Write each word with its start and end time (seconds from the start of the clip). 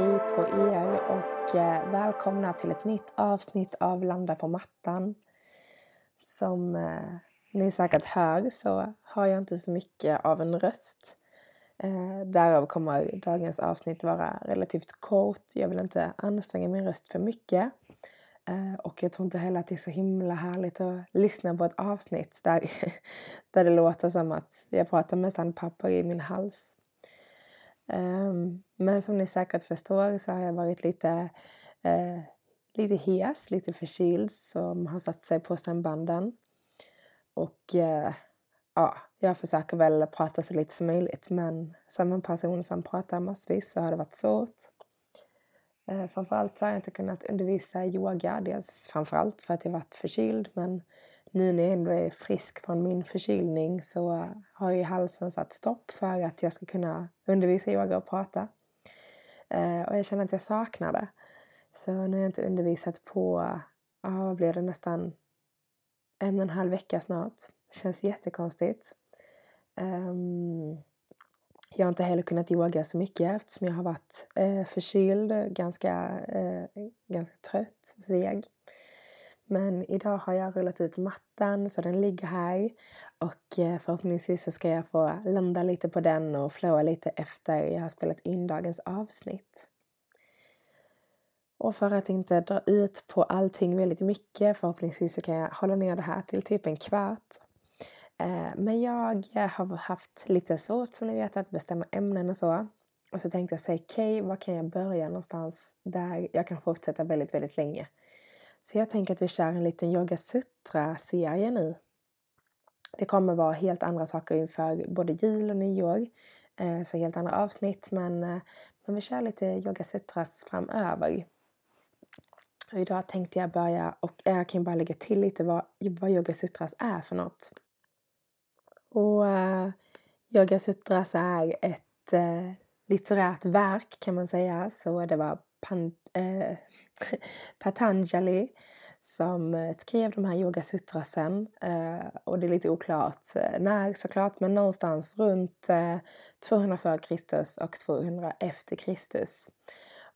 Hej 0.00 0.18
på 0.36 0.42
er 0.42 1.00
och 1.08 1.56
eh, 1.56 1.90
välkomna 1.90 2.52
till 2.52 2.70
ett 2.70 2.84
nytt 2.84 3.12
avsnitt 3.14 3.74
av 3.80 4.04
Landa 4.04 4.34
på 4.34 4.48
mattan. 4.48 5.14
Som 6.18 6.76
eh, 6.76 7.14
ni 7.52 7.70
säkert 7.70 8.04
hör 8.04 8.50
så 8.50 8.94
har 9.02 9.26
jag 9.26 9.38
inte 9.38 9.58
så 9.58 9.70
mycket 9.70 10.24
av 10.24 10.40
en 10.40 10.60
röst. 10.60 11.16
Eh, 11.78 12.20
därav 12.26 12.66
kommer 12.66 13.20
dagens 13.24 13.58
avsnitt 13.58 14.04
vara 14.04 14.38
relativt 14.42 14.92
kort. 15.00 15.44
Jag 15.54 15.68
vill 15.68 15.78
inte 15.78 16.12
anstränga 16.16 16.68
min 16.68 16.84
röst 16.84 17.12
för 17.12 17.18
mycket. 17.18 17.70
Och 18.82 19.02
jag 19.02 19.12
tror 19.12 19.24
inte 19.24 19.38
heller 19.38 19.60
att 19.60 19.66
det 19.66 19.74
är 19.74 19.76
så 19.76 19.90
himla 19.90 20.34
härligt 20.34 20.80
att 20.80 21.00
lyssna 21.12 21.54
på 21.54 21.64
ett 21.64 21.80
avsnitt 21.80 22.40
där, 22.42 22.70
där 23.50 23.64
det 23.64 23.70
låter 23.70 24.10
som 24.10 24.32
att 24.32 24.66
jag 24.68 24.90
pratar 24.90 25.16
med 25.16 25.32
sandpapper 25.32 25.88
i 25.88 26.02
min 26.04 26.20
hals. 26.20 26.76
Ehm, 27.92 28.62
men 28.76 29.02
som 29.02 29.18
ni 29.18 29.26
säkert 29.26 29.64
förstår 29.64 30.18
så 30.18 30.32
har 30.32 30.40
jag 30.40 30.52
varit 30.52 30.84
lite, 30.84 31.30
eh, 31.82 32.20
lite 32.74 32.94
hes, 32.96 33.50
lite 33.50 33.72
förkyld 33.72 34.32
som 34.32 34.86
har 34.86 34.98
satt 34.98 35.24
sig 35.24 35.40
på 35.40 35.56
stämbanden. 35.56 36.32
Och 37.34 37.74
eh, 37.74 38.14
ja, 38.74 38.96
jag 39.18 39.38
försöker 39.38 39.76
väl 39.76 40.06
prata 40.06 40.42
så 40.42 40.54
lite 40.54 40.74
som 40.74 40.86
möjligt 40.86 41.30
men 41.30 41.74
som 41.88 42.12
en 42.12 42.22
person 42.22 42.62
som 42.62 42.82
pratar 42.82 43.20
massvis 43.20 43.72
så 43.72 43.80
har 43.80 43.90
det 43.90 43.96
varit 43.96 44.16
svårt. 44.16 44.56
Eh, 45.90 46.06
framförallt 46.06 46.58
så 46.58 46.64
har 46.64 46.70
jag 46.70 46.78
inte 46.78 46.90
kunnat 46.90 47.24
undervisa 47.24 47.86
yoga, 47.86 48.40
dels 48.40 48.88
framförallt 48.88 49.42
för 49.42 49.54
att 49.54 49.64
jag 49.64 49.72
varit 49.72 49.94
förkyld 49.94 50.48
men 50.52 50.82
nu 51.30 51.52
när 51.52 51.62
jag 51.62 51.72
ändå 51.72 51.90
är 51.90 52.10
frisk 52.10 52.64
från 52.64 52.82
min 52.82 53.04
förkylning 53.04 53.82
så 53.82 54.12
eh, 54.12 54.30
har 54.52 54.70
ju 54.70 54.82
halsen 54.82 55.32
satt 55.32 55.52
stopp 55.52 55.90
för 55.90 56.22
att 56.22 56.42
jag 56.42 56.52
ska 56.52 56.66
kunna 56.66 57.08
undervisa 57.26 57.70
yoga 57.70 57.96
och 57.96 58.06
prata. 58.06 58.48
Eh, 59.48 59.82
och 59.82 59.98
jag 59.98 60.04
känner 60.04 60.24
att 60.24 60.32
jag 60.32 60.40
saknar 60.40 60.92
det. 60.92 61.08
Så 61.74 61.92
nu 61.92 62.16
har 62.16 62.22
jag 62.22 62.28
inte 62.28 62.46
undervisat 62.46 63.04
på, 63.04 63.50
ja 64.02 64.10
vad 64.10 64.36
blir 64.36 64.52
det, 64.52 64.62
nästan 64.62 65.12
en 66.18 66.36
och 66.36 66.42
en 66.42 66.50
halv 66.50 66.70
vecka 66.70 67.00
snart. 67.00 67.34
Det 67.68 67.78
känns 67.78 68.02
jättekonstigt. 68.02 68.92
Ehm, 69.76 70.76
jag 71.74 71.86
har 71.86 71.88
inte 71.88 72.02
heller 72.02 72.22
kunnat 72.22 72.50
yoga 72.50 72.84
så 72.84 72.98
mycket 72.98 73.36
eftersom 73.36 73.66
jag 73.66 73.74
har 73.74 73.82
varit 73.82 74.26
eh, 74.34 74.64
förkyld, 74.66 75.54
ganska, 75.54 76.20
ganska 77.08 77.36
trött, 77.50 77.96
seg. 78.06 78.46
Men 79.50 79.90
idag 79.90 80.18
har 80.18 80.32
jag 80.32 80.56
rullat 80.56 80.80
ut 80.80 80.96
mattan 80.96 81.70
så 81.70 81.80
den 81.80 82.00
ligger 82.00 82.26
här 82.26 82.70
och 83.18 83.58
eh, 83.58 83.78
förhoppningsvis 83.78 84.44
så 84.44 84.50
ska 84.50 84.68
jag 84.68 84.86
få 84.86 85.12
landa 85.24 85.62
lite 85.62 85.88
på 85.88 86.00
den 86.00 86.34
och 86.34 86.52
flowa 86.52 86.82
lite 86.82 87.10
efter 87.10 87.66
jag 87.66 87.80
har 87.80 87.88
spelat 87.88 88.18
in 88.20 88.46
dagens 88.46 88.78
avsnitt. 88.78 89.68
Och 91.58 91.76
för 91.76 91.94
att 91.94 92.08
inte 92.08 92.40
dra 92.40 92.60
ut 92.66 93.04
på 93.06 93.22
allting 93.22 93.76
väldigt 93.76 94.00
mycket, 94.00 94.56
förhoppningsvis 94.56 95.14
så 95.14 95.20
kan 95.20 95.34
jag 95.34 95.48
hålla 95.48 95.76
ner 95.76 95.96
det 95.96 96.02
här 96.02 96.22
till 96.22 96.42
typ 96.42 96.66
en 96.66 96.76
kvart. 96.76 97.38
Eh, 98.18 98.48
men 98.56 98.80
jag 98.80 99.24
eh, 99.34 99.48
har 99.48 99.76
haft 99.76 100.28
lite 100.28 100.58
svårt 100.58 100.94
som 100.94 101.08
ni 101.08 101.14
vet 101.14 101.36
att 101.36 101.50
bestämma 101.50 101.84
ämnen 101.90 102.30
och 102.30 102.36
så. 102.36 102.66
Och 103.12 103.20
så 103.20 103.30
tänkte 103.30 103.52
jag 103.52 103.60
säga, 103.60 103.78
okej, 103.82 104.16
okay, 104.16 104.28
var 104.28 104.36
kan 104.36 104.54
jag 104.54 104.64
börja 104.64 105.08
någonstans 105.08 105.74
där 105.82 106.28
jag 106.32 106.46
kan 106.46 106.60
fortsätta 106.60 107.04
väldigt, 107.04 107.34
väldigt 107.34 107.56
länge? 107.56 107.86
Så 108.62 108.78
jag 108.78 108.90
tänker 108.90 109.14
att 109.14 109.22
vi 109.22 109.28
kör 109.28 109.44
en 109.44 109.64
liten 109.64 109.92
Yoga 109.92 110.16
Sutra-serie 110.16 111.50
nu. 111.50 111.74
Det 112.98 113.04
kommer 113.04 113.34
vara 113.34 113.52
helt 113.52 113.82
andra 113.82 114.06
saker 114.06 114.34
inför 114.34 114.86
både 114.88 115.12
jul 115.12 115.50
och 115.50 115.56
nyår. 115.56 116.06
Eh, 116.56 116.82
så 116.82 116.96
helt 116.96 117.16
andra 117.16 117.36
avsnitt 117.36 117.90
men, 117.90 118.22
eh, 118.22 118.40
men 118.86 118.94
vi 118.94 119.00
kör 119.00 119.20
lite 119.20 119.46
Yoga 119.46 119.84
Sutras 119.84 120.46
framöver. 120.50 121.26
Och 122.72 122.78
idag 122.78 123.06
tänkte 123.06 123.38
jag 123.38 123.50
börja, 123.50 123.94
och 124.00 124.22
eh, 124.24 124.36
jag 124.36 124.48
kan 124.48 124.64
bara 124.64 124.74
lägga 124.74 124.94
till 124.94 125.20
lite 125.20 125.44
vad, 125.44 125.64
vad 125.78 126.10
Yoga 126.10 126.34
Sutras 126.34 126.74
är 126.78 127.00
för 127.00 127.16
något. 127.16 127.52
Och 128.88 129.24
uh, 129.24 129.70
Yoga 130.28 130.60
Sutras 130.60 131.14
är 131.14 131.56
ett 131.62 132.12
uh, 132.12 132.52
litterärt 132.86 133.44
verk 133.44 133.96
kan 133.98 134.14
man 134.14 134.28
säga. 134.28 134.70
Så 134.70 135.06
det 135.06 135.16
var 135.16 135.38
Pan, 135.60 135.92
eh, 136.12 136.56
Patanjali 137.58 138.48
som 139.00 139.54
eh, 139.54 139.76
skrev 139.76 140.10
de 140.10 140.24
här 140.24 140.36
yogasutrasen. 140.36 141.48
Eh, 141.60 142.06
och 142.24 142.38
det 142.38 142.46
är 142.46 142.50
lite 142.50 142.70
oklart 142.70 143.28
eh, 143.36 143.60
när 143.60 143.92
såklart, 143.92 144.40
men 144.40 144.54
någonstans 144.54 145.18
runt 145.18 145.68
eh, 145.68 145.96
200 146.48 146.78
f.Kr. 146.84 147.62
och 147.64 147.78
200 147.78 148.32
efter 148.40 148.76
Kristus. 148.76 149.50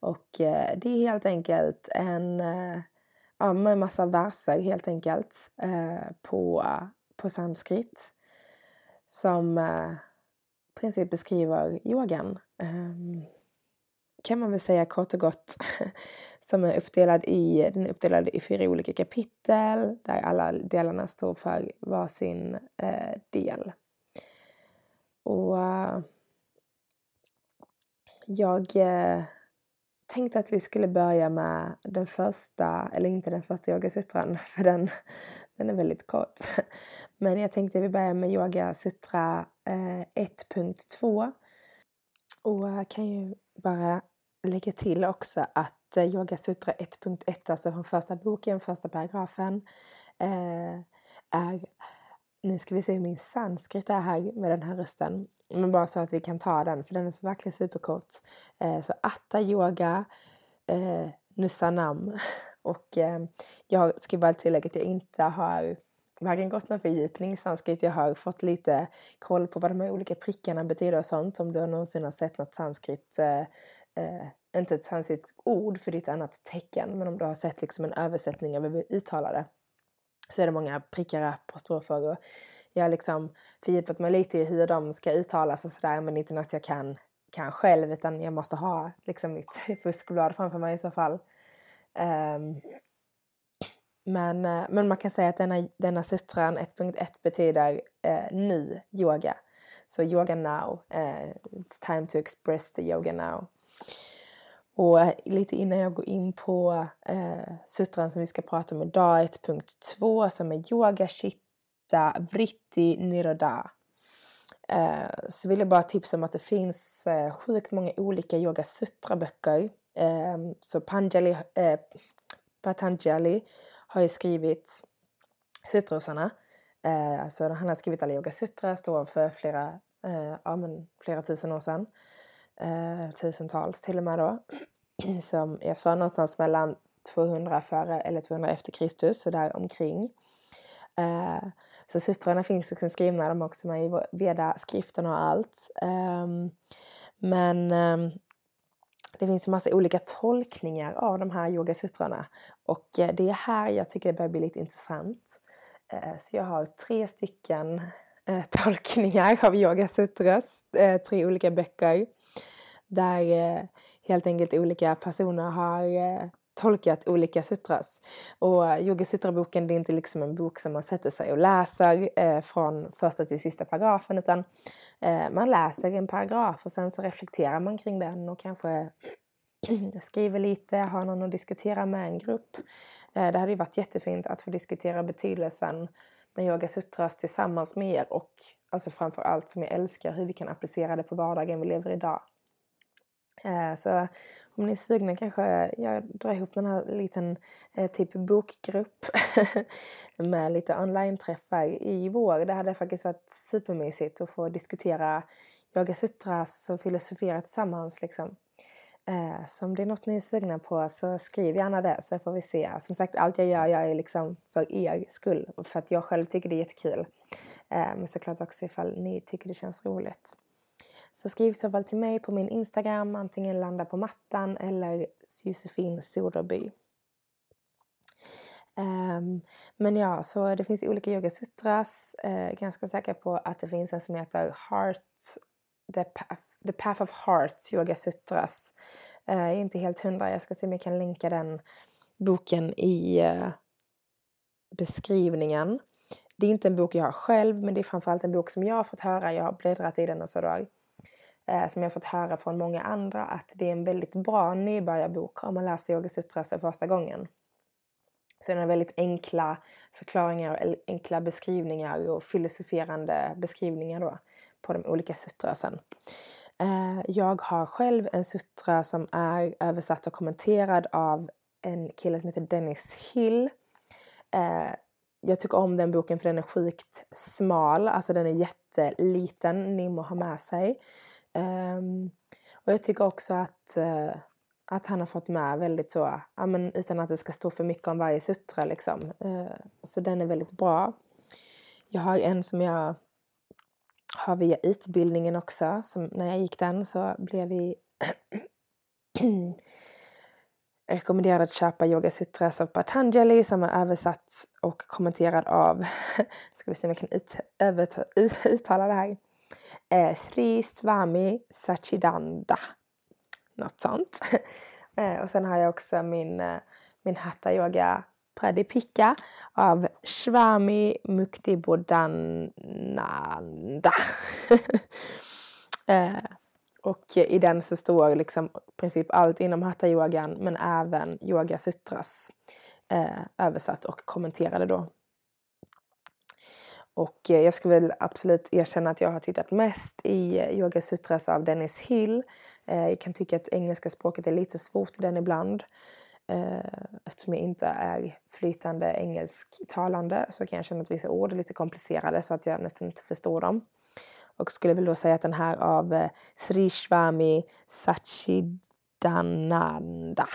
Och 0.00 0.40
eh, 0.40 0.78
det 0.78 0.88
är 0.88 1.08
helt 1.08 1.26
enkelt 1.26 1.88
en 1.94 2.40
eh, 2.40 2.80
ja, 3.38 3.52
med 3.52 3.78
massa 3.78 4.06
verser 4.06 4.60
helt 4.60 4.88
enkelt 4.88 5.36
eh, 5.62 6.10
på, 6.22 6.64
på 7.16 7.30
sanskrit 7.30 8.14
som 9.08 9.58
eh, 9.58 9.92
i 10.76 10.80
princip 10.80 11.10
beskriver 11.10 11.88
yogan. 11.88 12.38
Ehm, 12.58 13.22
kan 14.24 14.38
man 14.38 14.50
väl 14.50 14.60
säga 14.60 14.84
kort 14.84 15.14
och 15.14 15.20
gott 15.20 15.56
som 16.50 16.64
är 16.64 16.76
uppdelad 16.76 17.24
i, 17.24 17.70
den 17.74 17.86
är 17.86 17.90
uppdelad 17.90 18.28
i 18.28 18.40
fyra 18.40 18.64
olika 18.64 18.92
kapitel 18.92 19.98
där 20.02 20.22
alla 20.22 20.52
delarna 20.52 21.06
står 21.06 21.34
för 21.34 21.72
varsin 21.80 22.58
eh, 22.76 23.20
del. 23.30 23.72
Och 25.22 25.54
uh, 25.54 25.98
jag 28.26 28.76
eh, 28.76 29.22
tänkte 30.06 30.38
att 30.38 30.52
vi 30.52 30.60
skulle 30.60 30.88
börja 30.88 31.30
med 31.30 31.76
den 31.82 32.06
första, 32.06 32.90
eller 32.92 33.08
inte 33.08 33.30
den 33.30 33.42
första 33.42 33.72
yogasutran 33.72 34.38
för 34.46 34.64
den, 34.64 34.88
den 35.56 35.70
är 35.70 35.74
väldigt 35.74 36.06
kort. 36.06 36.40
Men 37.18 37.40
jag 37.40 37.52
tänkte 37.52 37.78
att 37.78 37.84
vi 37.84 37.88
börjar 37.88 38.14
med 38.14 38.30
yogasutra 38.30 39.46
eh, 39.64 40.24
1.2 40.24 41.32
och 42.42 42.68
jag 42.68 42.88
kan 42.88 43.06
ju 43.06 43.34
bara 43.62 44.02
lägga 44.48 44.72
till 44.72 45.04
också 45.04 45.46
att 45.54 45.96
eh, 45.96 46.14
Yoga 46.14 46.36
Sutra 46.36 46.72
1.1, 46.72 47.50
alltså 47.50 47.72
från 47.72 47.84
första 47.84 48.16
boken, 48.16 48.60
första 48.60 48.88
paragrafen, 48.88 49.62
eh, 50.18 50.80
är 51.30 51.64
nu 52.42 52.58
ska 52.58 52.74
vi 52.74 52.82
se 52.82 52.92
hur 52.92 53.00
min 53.00 53.18
sanskrit 53.18 53.90
är 53.90 54.00
här 54.00 54.32
med 54.32 54.50
den 54.50 54.62
här 54.62 54.76
rösten. 54.76 55.26
Men 55.54 55.72
bara 55.72 55.86
så 55.86 56.00
att 56.00 56.12
vi 56.12 56.20
kan 56.20 56.38
ta 56.38 56.64
den, 56.64 56.84
för 56.84 56.94
den 56.94 57.06
är 57.06 57.10
så 57.10 57.26
verkligen 57.26 57.52
superkort. 57.52 58.12
Eh, 58.60 58.80
så 58.80 58.92
Atta 59.02 59.40
Yoga 59.40 60.04
eh, 60.66 61.08
Nusanam. 61.34 62.18
Och 62.62 62.98
eh, 62.98 63.24
jag 63.66 64.02
ska 64.02 64.18
bara 64.18 64.34
tillägga 64.34 64.66
att 64.66 64.76
jag 64.76 64.84
inte 64.84 65.22
har 65.22 65.76
varken 66.20 66.48
gått 66.48 66.68
någon 66.68 66.80
fördjupning 66.80 67.32
i 67.32 67.36
sanskrit. 67.36 67.82
Jag 67.82 67.90
har 67.90 68.14
fått 68.14 68.42
lite 68.42 68.86
koll 69.18 69.46
på 69.46 69.60
vad 69.60 69.70
de 69.70 69.80
här 69.80 69.90
olika 69.90 70.14
prickarna 70.14 70.64
betyder 70.64 70.98
och 70.98 71.06
sånt. 71.06 71.40
Om 71.40 71.52
du 71.52 71.66
någonsin 71.66 72.04
har 72.04 72.10
sett 72.10 72.38
något 72.38 72.54
sanskrit 72.54 73.18
eh, 73.18 73.40
eh, 74.04 74.26
inte 74.58 74.74
ett 74.74 74.84
sanskrit 74.84 75.34
ord 75.44 75.78
för 75.78 75.92
ditt 75.92 76.08
annat 76.08 76.44
tecken, 76.44 76.98
men 76.98 77.08
om 77.08 77.18
du 77.18 77.24
har 77.24 77.34
sett 77.34 77.60
liksom 77.60 77.84
en 77.84 77.92
översättning 77.92 78.56
av 78.56 78.62
hur 78.62 78.70
vi 78.70 78.84
uttalar 78.90 79.32
det 79.32 79.44
så 80.28 80.42
är 80.42 80.46
det 80.46 80.52
många 80.52 80.80
prickar, 80.80 81.22
apostrofer 81.22 82.02
och 82.02 82.16
jag 82.72 82.84
har 82.84 82.88
liksom 82.88 83.34
fördjupat 83.64 83.98
mig 83.98 84.10
lite 84.10 84.38
i 84.38 84.44
hur 84.44 84.66
de 84.66 84.92
ska 84.92 85.12
uttalas 85.12 85.64
och 85.64 85.72
sådär 85.72 86.00
men 86.00 86.16
inte 86.16 86.34
något 86.34 86.52
jag 86.52 86.62
kan, 86.62 86.96
kan 87.30 87.52
själv 87.52 87.92
utan 87.92 88.20
jag 88.20 88.32
måste 88.32 88.56
ha 88.56 88.90
liksom 89.04 89.32
mitt 89.32 89.46
fuskblad 89.82 90.36
framför 90.36 90.58
mig 90.58 90.74
i 90.74 90.78
så 90.78 90.90
fall. 90.90 91.18
Um, 91.98 92.60
men, 94.04 94.44
eh, 94.44 94.64
men 94.68 94.88
man 94.88 94.96
kan 94.96 95.10
säga 95.10 95.28
att 95.28 95.36
denna, 95.36 95.68
denna 95.76 96.02
sutran 96.02 96.58
1.1 96.58 97.06
betyder 97.22 97.80
eh, 98.02 98.24
nu 98.32 98.80
yoga. 98.92 99.36
Så 99.86 100.02
yoga 100.02 100.34
now, 100.34 100.80
eh, 100.90 101.28
it's 101.50 101.78
time 101.80 102.06
to 102.06 102.18
express 102.18 102.72
the 102.72 102.82
yoga 102.82 103.12
now. 103.12 103.46
Och 104.76 104.98
lite 105.24 105.56
innan 105.56 105.78
jag 105.78 105.94
går 105.94 106.08
in 106.08 106.32
på 106.32 106.86
eh, 107.06 107.54
sutran 107.66 108.10
som 108.10 108.20
vi 108.20 108.26
ska 108.26 108.42
prata 108.42 108.74
om 108.74 108.82
idag, 108.82 109.20
1.2 109.20 110.28
som 110.28 110.52
är 110.52 110.72
yoga 110.72 111.08
Chitta 111.08 112.16
Vritti 112.30 112.96
Niroda. 112.96 113.70
Eh, 114.68 115.08
så 115.28 115.48
vill 115.48 115.58
jag 115.58 115.68
bara 115.68 115.82
tipsa 115.82 116.16
om 116.16 116.24
att 116.24 116.32
det 116.32 116.38
finns 116.38 117.06
eh, 117.06 117.30
sjukt 117.30 117.70
många 117.70 117.92
olika 117.96 118.38
Yoga 118.38 118.62
Sutra-böcker. 118.62 119.70
Eh, 119.94 120.38
så 120.60 120.80
Panjali, 120.80 121.36
eh, 121.54 121.80
Patanjali 122.62 123.44
har 123.86 124.00
ju 124.00 124.08
skrivit 124.08 124.82
sutrosarna. 125.68 126.30
Eh, 126.82 127.22
alltså 127.22 127.48
han 127.48 127.68
har 127.68 127.74
skrivit 127.74 128.02
alla 128.02 128.14
Yoga 128.14 128.30
Sutra, 128.30 128.76
står 128.76 129.04
för 129.04 129.30
flera, 129.30 129.80
eh, 130.06 130.36
ja, 130.44 130.56
men 130.56 130.86
flera 131.00 131.22
tusen 131.22 131.52
år 131.52 131.60
sedan. 131.60 131.86
Eh, 132.60 133.10
tusentals 133.10 133.80
till 133.80 133.96
och 133.98 134.04
med 134.04 134.18
då. 134.18 134.38
Som 135.20 135.58
jag 135.62 135.78
sa 135.78 135.94
någonstans 135.94 136.38
mellan 136.38 136.76
200 137.14 137.60
före 137.60 138.00
eller 138.00 138.20
200 138.20 138.50
efter 138.50 138.72
Kristus, 138.72 139.20
så 139.20 139.30
där 139.30 139.56
omkring. 139.56 140.10
Eh, 140.96 141.48
så 141.86 142.00
sutrorna 142.00 142.42
finns 142.42 142.70
liksom 142.70 142.90
skrivna, 142.90 143.28
de 143.28 143.42
också 143.42 143.66
med 143.66 143.84
i 143.84 143.90
Veda-skriften 144.12 145.06
och 145.06 145.22
allt. 145.22 145.70
Eh, 145.82 146.26
men 147.18 147.72
eh, 147.72 148.10
det 149.18 149.26
finns 149.26 149.48
en 149.48 149.50
massa 149.50 149.74
olika 149.74 149.98
tolkningar 149.98 150.92
av 150.92 151.18
de 151.18 151.30
här 151.30 151.50
yogasutrorna. 151.50 152.26
Och 152.66 152.98
eh, 152.98 153.14
det 153.14 153.28
är 153.28 153.32
här 153.32 153.70
jag 153.70 153.90
tycker 153.90 154.12
det 154.12 154.16
börjar 154.16 154.28
bli 154.28 154.40
lite 154.40 154.58
intressant. 154.58 155.22
Eh, 155.92 156.18
så 156.20 156.36
jag 156.36 156.44
har 156.44 156.66
tre 156.66 157.08
stycken 157.08 157.80
eh, 158.28 158.44
tolkningar 158.64 159.38
av 159.42 159.56
yogasutras, 159.56 160.62
eh, 160.76 161.00
tre 161.00 161.26
olika 161.26 161.50
böcker. 161.50 162.06
Där 162.86 163.20
eh, 163.20 163.62
helt 164.08 164.26
enkelt 164.26 164.54
olika 164.54 164.94
personer 164.94 165.50
har 165.50 165.84
eh, 165.84 166.28
tolkat 166.54 167.08
olika 167.08 167.42
sutras. 167.42 168.00
Och 168.38 168.80
Yoga 168.80 169.04
Sutra-boken 169.04 169.66
det 169.66 169.74
är 169.74 169.76
inte 169.76 169.92
liksom 169.92 170.22
en 170.22 170.34
bok 170.34 170.58
som 170.58 170.72
man 170.72 170.82
sätter 170.82 171.10
sig 171.10 171.32
och 171.32 171.38
läser 171.38 172.08
eh, 172.16 172.40
från 172.40 172.92
första 172.96 173.24
till 173.24 173.40
sista 173.40 173.64
paragrafen 173.64 174.18
utan 174.18 174.44
eh, 175.00 175.30
man 175.30 175.50
läser 175.50 175.90
en 175.90 176.06
paragraf 176.06 176.64
och 176.64 176.72
sen 176.72 176.92
så 176.92 177.02
reflekterar 177.02 177.60
man 177.60 177.78
kring 177.78 177.98
den 177.98 178.28
och 178.28 178.38
kanske 178.38 178.90
skriver 180.00 180.38
lite, 180.38 180.76
har 180.76 181.04
någon 181.04 181.22
att 181.22 181.30
diskutera 181.30 181.86
med 181.86 182.06
en 182.06 182.18
grupp. 182.18 182.56
Eh, 183.14 183.32
det 183.32 183.38
hade 183.38 183.52
ju 183.52 183.58
varit 183.58 183.76
jättefint 183.76 184.26
att 184.26 184.40
få 184.40 184.50
diskutera 184.50 185.02
betydelsen 185.02 185.88
med 186.36 186.46
Yoga 186.46 186.68
Sutras 186.68 187.16
tillsammans 187.16 187.76
med 187.76 187.94
er 187.94 188.12
och 188.12 188.30
alltså 188.70 188.90
framför 188.90 189.22
allt 189.22 189.50
som 189.50 189.62
jag 189.62 189.72
älskar 189.72 190.12
hur 190.12 190.26
vi 190.26 190.32
kan 190.32 190.48
applicera 190.48 190.96
det 190.96 191.02
på 191.02 191.14
vardagen 191.14 191.60
vi 191.60 191.66
lever 191.66 191.90
idag. 191.90 192.20
Eh, 193.44 193.74
så 193.74 194.08
om 194.54 194.66
ni 194.66 194.72
är 194.72 194.76
sugna 194.76 195.16
kanske 195.16 195.70
jag 195.78 196.04
drar 196.04 196.32
ihop 196.32 196.54
den 196.54 196.66
här 196.66 196.84
liten 196.84 197.36
eh, 197.74 197.90
typ 197.90 198.12
bokgrupp 198.12 199.06
med 200.16 200.52
lite 200.52 200.78
online-träffar 200.78 201.82
i 201.82 202.08
vår. 202.08 202.44
Det 202.44 202.52
hade 202.52 202.74
faktiskt 202.74 203.04
varit 203.04 203.32
supermysigt 203.50 204.20
att 204.20 204.30
få 204.30 204.48
diskutera 204.48 205.22
yoga 205.76 205.94
sutras 205.94 206.70
och 206.70 206.82
filosofera 206.82 207.40
tillsammans 207.40 208.02
liksom. 208.02 208.36
Eh, 209.06 209.46
så 209.46 209.64
om 209.66 209.76
det 209.76 209.82
är 209.82 209.86
något 209.86 210.06
ni 210.06 210.16
är 210.16 210.20
sugna 210.20 210.58
på 210.58 210.88
så 210.88 211.18
skriv 211.18 211.56
gärna 211.56 211.82
det 211.82 212.00
så 212.02 212.18
får 212.18 212.32
vi 212.32 212.42
se. 212.42 212.70
Som 212.80 212.94
sagt, 212.94 213.16
allt 213.16 213.38
jag 213.38 213.46
gör, 213.46 213.66
jag 213.66 213.90
är 213.90 213.94
liksom 213.94 214.36
för 214.52 214.72
er 214.72 215.04
skull. 215.08 215.50
För 215.64 215.78
att 215.78 215.90
jag 215.90 216.04
själv 216.04 216.24
tycker 216.24 216.48
det 216.48 216.54
är 216.54 216.58
jättekul. 216.58 217.06
Eh, 217.68 217.96
men 217.96 218.08
såklart 218.08 218.40
också 218.40 218.64
ifall 218.64 219.02
ni 219.02 219.20
tycker 219.20 219.48
det 219.48 219.54
känns 219.54 219.84
roligt. 219.84 220.34
Så 221.12 221.28
skriv 221.28 221.52
så 221.52 221.70
fall 221.70 221.84
till 221.84 221.98
mig 221.98 222.18
på 222.18 222.32
min 222.32 222.48
Instagram, 222.48 223.16
antingen 223.16 223.60
landa 223.60 223.84
på 223.84 223.96
mattan 223.96 224.56
eller 224.56 225.06
Josefin 225.44 226.02
Soderby. 226.02 226.70
Um, 228.76 229.40
men 229.76 229.96
ja, 229.96 230.22
så 230.22 230.54
det 230.54 230.64
finns 230.64 230.82
olika 230.82 231.10
yogasutras. 231.10 232.14
Uh, 232.24 232.52
ganska 232.52 232.86
säker 232.86 233.14
på 233.14 233.36
att 233.36 233.58
det 233.58 233.68
finns 233.68 233.92
en 233.92 234.00
som 234.00 234.14
heter 234.14 234.54
Heart, 234.70 235.36
The 235.94 236.04
Path, 236.04 236.42
The 236.66 236.72
Path 236.72 237.02
of 237.02 237.10
Heart 237.10 237.72
Yoga 237.72 237.94
Sutras. 237.94 238.72
Uh, 239.30 239.38
jag 239.38 239.50
är 239.50 239.56
inte 239.56 239.78
helt 239.78 240.00
hundra, 240.00 240.30
jag 240.30 240.42
ska 240.42 240.54
se 240.54 240.66
om 240.66 240.72
jag 240.72 240.80
kan 240.80 240.98
länka 240.98 241.30
den 241.30 241.60
boken 242.18 242.74
i 242.76 243.22
uh, 243.22 243.48
beskrivningen. 244.76 245.80
Det 246.36 246.46
är 246.46 246.50
inte 246.50 246.68
en 246.68 246.76
bok 246.76 246.94
jag 246.94 247.04
har 247.04 247.12
själv, 247.12 247.62
men 247.62 247.74
det 247.74 247.80
är 247.80 247.82
framförallt 247.82 248.24
en 248.24 248.32
bok 248.32 248.50
som 248.50 248.62
jag 248.62 248.74
har 248.74 248.84
fått 248.84 249.00
höra. 249.00 249.32
Jag 249.32 249.44
har 249.44 249.52
bläddrat 249.52 249.98
i 249.98 250.06
den 250.06 250.22
och 250.22 250.30
sådär 250.30 250.66
eh, 251.46 251.68
som 251.68 251.82
jag 251.82 251.90
har 251.90 251.94
fått 251.94 252.04
höra 252.04 252.36
från 252.36 252.58
många 252.58 252.82
andra 252.82 253.24
att 253.24 253.52
det 253.54 253.68
är 253.68 253.72
en 253.72 253.84
väldigt 253.84 254.14
bra 254.14 254.54
nybörjarbok 254.54 255.44
om 255.44 255.54
man 255.54 255.64
läser 255.64 255.94
Yoga 255.94 256.08
Sutras 256.08 256.48
för 256.48 256.58
första 256.58 256.86
gången. 256.86 257.28
Så 258.44 258.52
den 258.52 258.60
har 258.60 258.66
väldigt 258.66 258.94
enkla 258.96 259.56
förklaringar 259.92 260.66
och 260.66 260.74
enkla 260.86 261.20
beskrivningar 261.20 262.08
och 262.08 262.22
filosoferande 262.22 263.32
beskrivningar 263.36 264.00
då 264.00 264.18
på 264.66 264.72
de 264.72 264.86
olika 264.86 265.14
sutrasen. 265.14 265.70
sen. 265.70 265.80
Eh, 266.58 267.02
jag 267.08 267.42
har 267.42 267.66
själv 267.66 268.08
en 268.12 268.24
sutra 268.24 268.84
som 268.84 269.08
är 269.12 269.54
översatt 269.60 270.06
och 270.06 270.12
kommenterad 270.12 270.86
av 270.92 271.30
en 271.62 271.90
kille 271.96 272.20
som 272.20 272.28
heter 272.28 272.40
Dennis 272.40 273.12
Hill. 273.12 273.50
Eh, 274.30 274.74
jag 275.20 275.40
tycker 275.40 275.58
om 275.58 275.76
den 275.76 275.90
boken 275.90 276.18
för 276.18 276.28
den 276.28 276.38
är 276.38 276.42
sjukt 276.42 277.04
smal, 277.12 277.88
alltså 277.88 278.12
den 278.12 278.26
är 278.26 278.30
jätteliten, 278.30 279.76
nim 279.76 279.98
har 279.98 280.04
ha 280.04 280.16
med 280.16 280.40
sig. 280.40 280.80
Ehm, 281.32 282.10
och 282.54 282.72
jag 282.72 282.82
tycker 282.82 283.04
också 283.04 283.34
att, 283.34 283.76
eh, 283.76 284.10
att 284.64 284.86
han 284.86 284.98
har 284.98 285.06
fått 285.06 285.28
med 285.28 285.58
väldigt 285.58 285.90
så, 285.90 286.20
ja, 286.36 286.46
men 286.46 286.72
utan 286.74 287.00
att 287.00 287.08
det 287.08 287.16
ska 287.16 287.32
stå 287.32 287.50
för 287.50 287.64
mycket 287.64 287.88
om 287.88 287.98
varje 287.98 288.20
sutra 288.20 288.64
liksom. 288.64 289.12
Så 289.82 290.00
den 290.00 290.20
är 290.20 290.26
väldigt 290.26 290.52
bra. 290.52 290.92
Jag 291.88 292.00
har 292.00 292.18
en 292.18 292.42
som 292.42 292.60
jag 292.60 292.94
har 294.16 294.36
via 294.36 294.56
utbildningen 294.62 295.36
också. 295.36 295.82
Som 295.84 296.08
när 296.12 296.26
jag 296.26 296.38
gick 296.38 296.58
den 296.58 296.84
så 296.84 297.14
blev 297.18 297.48
vi 297.48 297.74
rekommenderad 300.86 301.40
att 301.40 301.52
köpa 301.52 301.86
Yoga 301.86 302.10
Sutras 302.10 302.60
av 302.60 302.66
Patanjali 302.66 303.44
som 303.44 303.62
är 303.62 303.80
översatt 303.80 304.44
och 304.60 304.78
kommenterad 304.78 305.46
av, 305.46 305.84
ska 306.54 306.70
vi 306.70 306.74
se 306.74 306.86
om 306.86 306.90
jag 306.90 306.98
kan 306.98 307.08
ut, 307.12 307.36
överta, 307.58 308.04
uttala 308.44 308.86
det 308.86 308.92
här, 308.92 309.16
eh, 309.88 310.14
Sri 310.14 310.62
Swami 310.62 311.40
Sachidanda. 311.50 312.58
Något 313.54 313.80
sånt. 313.80 314.20
eh, 314.96 315.20
och 315.20 315.30
sen 315.30 315.44
har 315.44 315.58
jag 315.58 315.68
också 315.68 316.02
min, 316.02 316.40
eh, 316.40 316.58
min 317.02 317.16
Hatha 317.16 317.52
Yoga 317.52 318.04
Pradipika 318.34 319.16
av 319.52 319.88
Swami 320.06 320.96
Muktibodhananda. 321.04 323.92
eh, 325.86 326.16
och 326.82 327.04
i 327.16 327.38
den 327.38 327.62
så 327.62 327.76
står 327.76 328.16
liksom 328.16 328.46
i 328.46 328.50
princip 328.76 329.06
allt 329.10 329.40
inom 329.40 329.62
hatha 329.62 329.88
yogan 329.88 330.30
men 330.30 330.56
även 330.56 331.24
yoga 331.24 331.58
sutras 331.58 332.30
eh, 332.92 333.20
översatt 333.38 333.84
och 333.84 334.00
kommenterade 334.04 334.66
då. 334.66 334.86
Och 336.94 337.30
eh, 337.30 337.40
jag 337.40 337.54
ska 337.54 337.68
väl 337.68 337.92
absolut 338.00 338.48
erkänna 338.52 338.90
att 338.90 339.00
jag 339.00 339.10
har 339.10 339.20
tittat 339.20 339.50
mest 339.50 340.00
i 340.04 340.38
eh, 340.38 340.58
Yoga 340.58 340.80
Sutras 340.80 341.28
av 341.28 341.44
Dennis 341.44 341.78
Hill. 341.78 342.22
Eh, 342.66 342.88
jag 342.88 343.00
kan 343.00 343.12
tycka 343.12 343.36
att 343.36 343.48
engelska 343.48 343.90
språket 343.90 344.26
är 344.26 344.32
lite 344.32 344.58
svårt 344.58 344.98
i 344.98 345.02
den 345.02 345.16
ibland. 345.16 345.64
Eh, 346.26 346.60
eftersom 347.04 347.34
jag 347.34 347.42
inte 347.42 347.66
är 347.66 348.18
flytande 348.30 348.86
engelsktalande 348.86 350.26
så 350.30 350.46
kan 350.46 350.56
jag 350.56 350.64
känna 350.64 350.80
att 350.80 350.90
vissa 350.90 351.08
ord 351.08 351.32
är 351.32 351.36
lite 351.36 351.52
komplicerade 351.52 352.22
så 352.22 352.34
att 352.34 352.46
jag 352.46 352.60
nästan 352.60 352.86
inte 352.86 353.02
förstår 353.02 353.40
dem. 353.40 353.66
Och 354.36 354.52
skulle 354.52 354.74
väl 354.74 354.84
då 354.84 354.94
säga 354.94 355.14
att 355.14 355.22
den 355.22 355.32
här 355.32 355.56
av 355.56 355.94
eh, 355.94 356.10
Sri 356.36 356.70
Swami 356.70 357.44
Sachidananda 357.68 360.28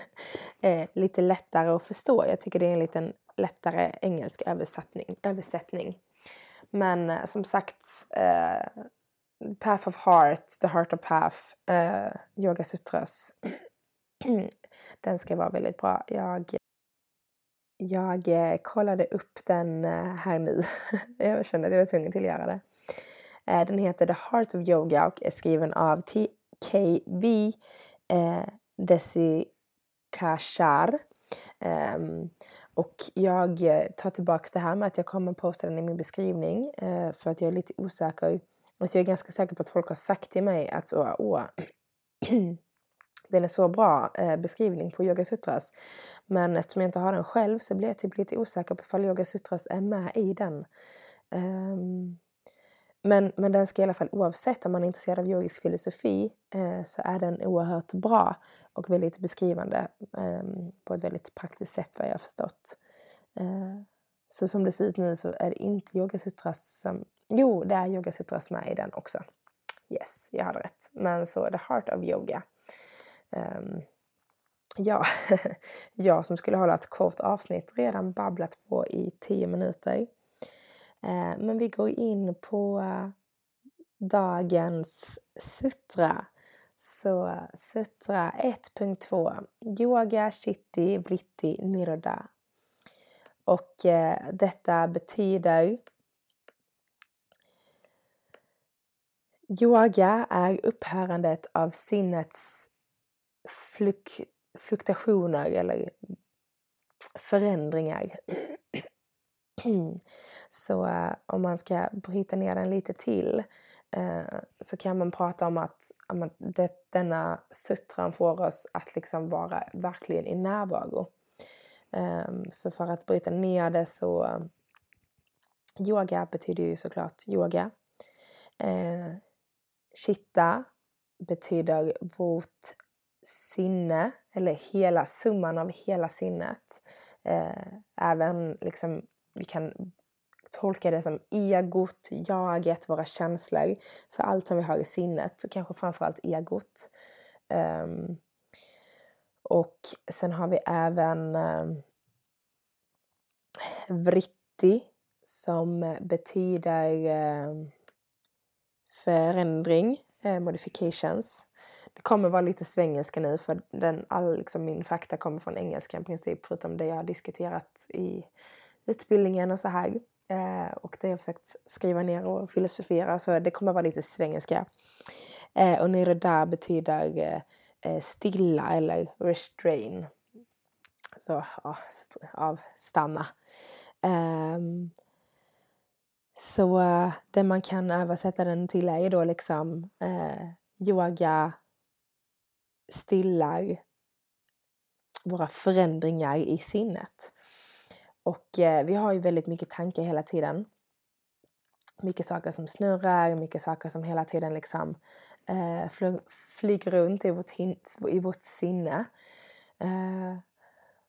är 0.60 0.88
lite 0.92 1.20
lättare 1.20 1.68
att 1.68 1.82
förstå. 1.82 2.24
Jag 2.28 2.40
tycker 2.40 2.58
det 2.58 2.66
är 2.66 2.72
en 2.72 2.78
liten 2.78 3.12
lättare 3.36 3.92
engelsk 4.02 4.42
översättning. 4.46 5.16
översättning. 5.22 5.98
Men 6.70 7.10
eh, 7.10 7.26
som 7.26 7.44
sagt, 7.44 8.06
eh, 8.10 8.66
Path 9.58 9.88
of 9.88 9.96
Heart, 9.96 10.46
The 10.60 10.66
Heart 10.66 10.92
of 10.92 11.00
Path, 11.00 11.36
eh, 11.66 12.12
Yoga 12.36 12.64
Sutras. 12.64 13.34
den 15.00 15.18
ska 15.18 15.36
vara 15.36 15.50
väldigt 15.50 15.76
bra. 15.76 16.04
Jag, 16.08 16.56
jag 17.76 18.28
eh, 18.28 18.56
kollade 18.62 19.04
upp 19.04 19.38
den 19.44 19.84
eh, 19.84 20.16
här 20.16 20.38
nu. 20.38 20.62
jag 21.18 21.46
kände 21.46 21.66
att 21.66 21.72
jag 21.72 21.80
var 21.80 21.86
tvungen 21.86 22.12
till 22.12 22.20
att 22.20 22.32
göra 22.32 22.46
det. 22.46 22.60
Eh, 23.46 23.66
den 23.66 23.78
heter 23.78 24.06
The 24.06 24.12
Heart 24.12 24.54
of 24.54 24.68
Yoga 24.68 25.06
och 25.06 25.22
är 25.22 25.30
skriven 25.30 25.72
av 25.72 26.00
TKV 26.00 27.52
eh, 28.08 28.44
Desikashar. 28.76 29.48
Um, 31.96 32.30
och 32.74 32.94
jag 33.14 33.58
tar 33.96 34.10
tillbaka 34.10 34.48
det 34.52 34.58
här 34.58 34.76
med 34.76 34.86
att 34.86 34.96
jag 34.96 35.06
kommer 35.06 35.32
posta 35.32 35.66
den 35.66 35.78
i 35.78 35.82
min 35.82 35.96
beskrivning 35.96 36.72
uh, 36.82 37.12
för 37.12 37.30
att 37.30 37.40
jag 37.40 37.48
är 37.48 37.52
lite 37.52 37.72
osäker. 37.76 38.40
Alltså 38.78 38.98
jag 38.98 39.02
är 39.02 39.06
ganska 39.06 39.32
säker 39.32 39.56
på 39.56 39.62
att 39.62 39.70
folk 39.70 39.88
har 39.88 39.96
sagt 39.96 40.30
till 40.30 40.42
mig 40.42 40.68
att 40.68 40.88
så, 40.88 41.16
åh, 41.18 41.42
den 43.28 43.44
är 43.44 43.48
så 43.48 43.68
bra 43.68 44.10
eh, 44.14 44.36
beskrivning 44.36 44.90
på 44.90 45.04
Yoga 45.04 45.24
Sutras. 45.24 45.72
Men 46.26 46.56
eftersom 46.56 46.82
jag 46.82 46.88
inte 46.88 46.98
har 46.98 47.12
den 47.12 47.24
själv 47.24 47.58
så 47.58 47.74
blir 47.74 47.88
jag 47.88 47.98
typ 47.98 48.16
lite 48.16 48.36
osäker 48.36 48.74
på 48.74 48.82
ifall 48.82 49.04
Yoga 49.04 49.24
Sutras 49.24 49.66
är 49.70 49.80
med 49.80 50.10
i 50.14 50.32
den. 50.32 50.64
Um, 51.30 52.18
men, 53.06 53.32
men 53.36 53.52
den 53.52 53.66
ska 53.66 53.82
i 53.82 53.84
alla 53.84 53.94
fall, 53.94 54.08
oavsett 54.12 54.66
om 54.66 54.72
man 54.72 54.82
är 54.82 54.86
intresserad 54.86 55.18
av 55.18 55.28
yogisk 55.28 55.62
filosofi, 55.62 56.32
eh, 56.54 56.84
så 56.84 57.02
är 57.04 57.18
den 57.18 57.42
oerhört 57.42 57.92
bra 57.92 58.36
och 58.72 58.90
väldigt 58.90 59.18
beskrivande 59.18 59.88
eh, 60.18 60.42
på 60.84 60.94
ett 60.94 61.04
väldigt 61.04 61.34
praktiskt 61.34 61.72
sätt 61.72 61.96
vad 61.98 62.08
jag 62.08 62.12
har 62.12 62.18
förstått. 62.18 62.78
Eh, 63.40 63.82
så 64.28 64.48
som 64.48 64.64
det 64.64 64.72
ser 64.72 64.84
ut 64.84 64.96
nu 64.96 65.16
så 65.16 65.34
är 65.40 65.50
det 65.50 65.62
inte 65.62 65.98
Yogasutras 65.98 66.80
som... 66.80 67.04
Jo, 67.28 67.64
det 67.64 67.74
är 67.74 67.86
Yogasutras 67.86 68.50
med 68.50 68.68
i 68.72 68.74
den 68.74 68.90
också. 68.92 69.22
Yes, 69.88 70.28
jag 70.32 70.44
hade 70.44 70.58
rätt. 70.58 70.90
Men 70.92 71.26
så 71.26 71.50
The 71.50 71.58
Heart 71.68 71.88
of 71.88 72.04
Yoga. 72.04 72.42
Um, 73.30 73.82
ja, 74.76 75.06
jag 75.94 76.26
som 76.26 76.36
skulle 76.36 76.56
hålla 76.56 76.74
ett 76.74 76.86
kort 76.86 77.20
avsnitt 77.20 77.72
redan 77.76 78.12
babblat 78.12 78.58
på 78.68 78.86
i 78.86 79.10
tio 79.20 79.46
minuter. 79.46 80.06
Uh, 81.06 81.38
men 81.38 81.58
vi 81.58 81.68
går 81.68 81.88
in 81.88 82.34
på 82.34 82.78
uh, 82.78 83.08
dagens 83.98 85.18
sutra. 85.40 86.26
Så 86.78 87.38
sutra 87.58 88.30
1.2 88.30 89.46
Yoga 89.80 90.30
Chitti 90.30 90.98
Vritti 90.98 91.58
Nirda. 91.62 92.28
Och 93.44 93.86
eh, 93.86 94.18
detta 94.32 94.88
betyder 94.88 95.78
Yoga 99.60 100.26
är 100.30 100.66
upphörandet 100.66 101.46
av 101.52 101.70
sinnets 101.70 102.65
fluk 103.76 104.20
fluktuationer 104.58 105.50
eller 105.50 105.90
förändringar. 107.18 108.10
Så 110.50 110.86
uh, 110.86 111.12
om 111.26 111.42
man 111.42 111.58
ska 111.58 111.88
bryta 111.92 112.36
ner 112.36 112.54
den 112.54 112.70
lite 112.70 112.92
till 112.92 113.42
uh, 113.96 114.38
så 114.60 114.76
kan 114.76 114.98
man 114.98 115.10
prata 115.10 115.46
om 115.46 115.58
att 115.58 115.90
um, 116.12 116.30
det, 116.38 116.70
denna 116.90 117.40
suttran 117.50 118.12
får 118.12 118.40
oss 118.40 118.66
att 118.72 118.94
liksom 118.94 119.28
vara 119.28 119.68
verkligen 119.72 120.26
i 120.26 120.34
närvaro. 120.34 121.06
Um, 121.90 122.44
så 122.52 122.70
för 122.70 122.84
att 122.84 123.06
bryta 123.06 123.30
ner 123.30 123.70
det 123.70 123.86
så 123.86 124.24
uh, 124.24 124.46
Yoga 125.78 126.28
betyder 126.32 126.64
ju 126.64 126.76
såklart 126.76 127.28
yoga. 127.28 127.70
Eh, 128.58 129.12
chitta 129.94 130.64
betyder 131.18 131.92
vårt 132.16 132.76
sinne, 133.26 134.10
eller 134.34 134.54
hela 134.72 135.06
summan 135.06 135.58
av 135.58 135.72
hela 135.72 136.08
sinnet. 136.08 136.82
Eh, 137.24 137.66
även 138.00 138.58
liksom, 138.60 139.02
vi 139.34 139.44
kan 139.44 139.92
tolka 140.60 140.90
det 140.90 141.02
som 141.02 141.20
egot, 141.30 142.08
jaget, 142.10 142.88
våra 142.88 143.04
känslor. 143.04 143.74
Så 144.08 144.22
allt 144.22 144.46
som 144.46 144.56
vi 144.56 144.62
har 144.62 144.78
i 144.78 144.84
sinnet, 144.84 145.44
och 145.44 145.50
kanske 145.50 145.74
framförallt 145.74 146.20
egot. 146.22 146.90
Eh, 147.48 147.86
och 149.42 149.78
sen 150.12 150.32
har 150.32 150.48
vi 150.48 150.58
även 150.66 151.36
eh, 151.36 151.66
vritti 153.88 154.82
som 155.26 155.96
betyder 156.00 156.90
eh, 157.06 157.54
förändring, 159.04 160.00
eh, 160.22 160.40
modifications. 160.40 161.46
Det 161.96 162.02
kommer 162.02 162.28
vara 162.28 162.42
lite 162.42 162.64
svengelska 162.64 163.20
nu 163.20 163.38
för 163.38 163.60
den, 163.70 164.04
all 164.08 164.36
liksom 164.36 164.64
min 164.64 164.84
fakta 164.84 165.16
kommer 165.16 165.38
från 165.38 165.56
engelska 165.58 166.00
i 166.00 166.04
princip 166.04 166.46
förutom 166.46 166.76
det 166.76 166.84
jag 166.84 166.96
har 166.96 167.04
diskuterat 167.04 167.86
i 167.88 168.24
utbildningen 168.86 169.50
och 169.50 169.60
så 169.60 169.68
här. 169.68 170.00
Eh, 170.28 170.72
och 170.72 170.96
det 171.00 171.08
jag 171.08 171.18
försökt 171.18 171.56
skriva 171.66 172.02
ner 172.02 172.24
och 172.24 172.50
filosofera 172.50 173.18
så 173.18 173.38
det 173.38 173.50
kommer 173.50 173.72
vara 173.72 173.82
lite 173.82 174.02
svengelska. 174.02 174.66
Eh, 175.54 175.82
och 175.82 175.90
nere 175.90 176.14
där 176.14 176.46
betyder 176.46 177.18
eh, 177.18 177.40
eh, 177.80 178.00
stilla 178.00 178.72
eller 178.72 179.08
restrain. 179.18 180.06
Så 181.26 181.44
ja, 181.64 181.76
avstanna. 182.32 183.26
Um, 184.02 184.90
så 186.38 186.80
uh, 186.80 187.12
det 187.30 187.42
man 187.42 187.62
kan 187.62 187.90
översätta 187.90 188.44
den 188.44 188.68
till 188.68 188.88
är 188.88 188.98
ju 188.98 189.08
då 189.08 189.24
liksom 189.24 189.90
uh, 190.02 190.50
yoga 190.88 191.52
stillar 192.96 193.82
våra 195.24 195.46
förändringar 195.46 196.36
i 196.36 196.58
sinnet. 196.58 197.32
Och 198.22 198.58
eh, 198.58 198.86
vi 198.86 198.94
har 198.94 199.12
ju 199.12 199.18
väldigt 199.18 199.46
mycket 199.46 199.70
tankar 199.70 200.02
hela 200.02 200.22
tiden. 200.22 200.64
Mycket 202.02 202.26
saker 202.26 202.50
som 202.50 202.68
snurrar, 202.68 203.36
mycket 203.36 203.62
saker 203.62 203.88
som 203.88 204.02
hela 204.02 204.24
tiden 204.24 204.54
liksom 204.54 204.94
eh, 205.48 205.90
flyger 206.58 206.90
runt 206.90 207.24
i 207.24 207.30
vårt, 207.30 207.50
i 208.08 208.18
vårt 208.18 208.40
sinne. 208.42 209.04
Eh, 209.78 210.38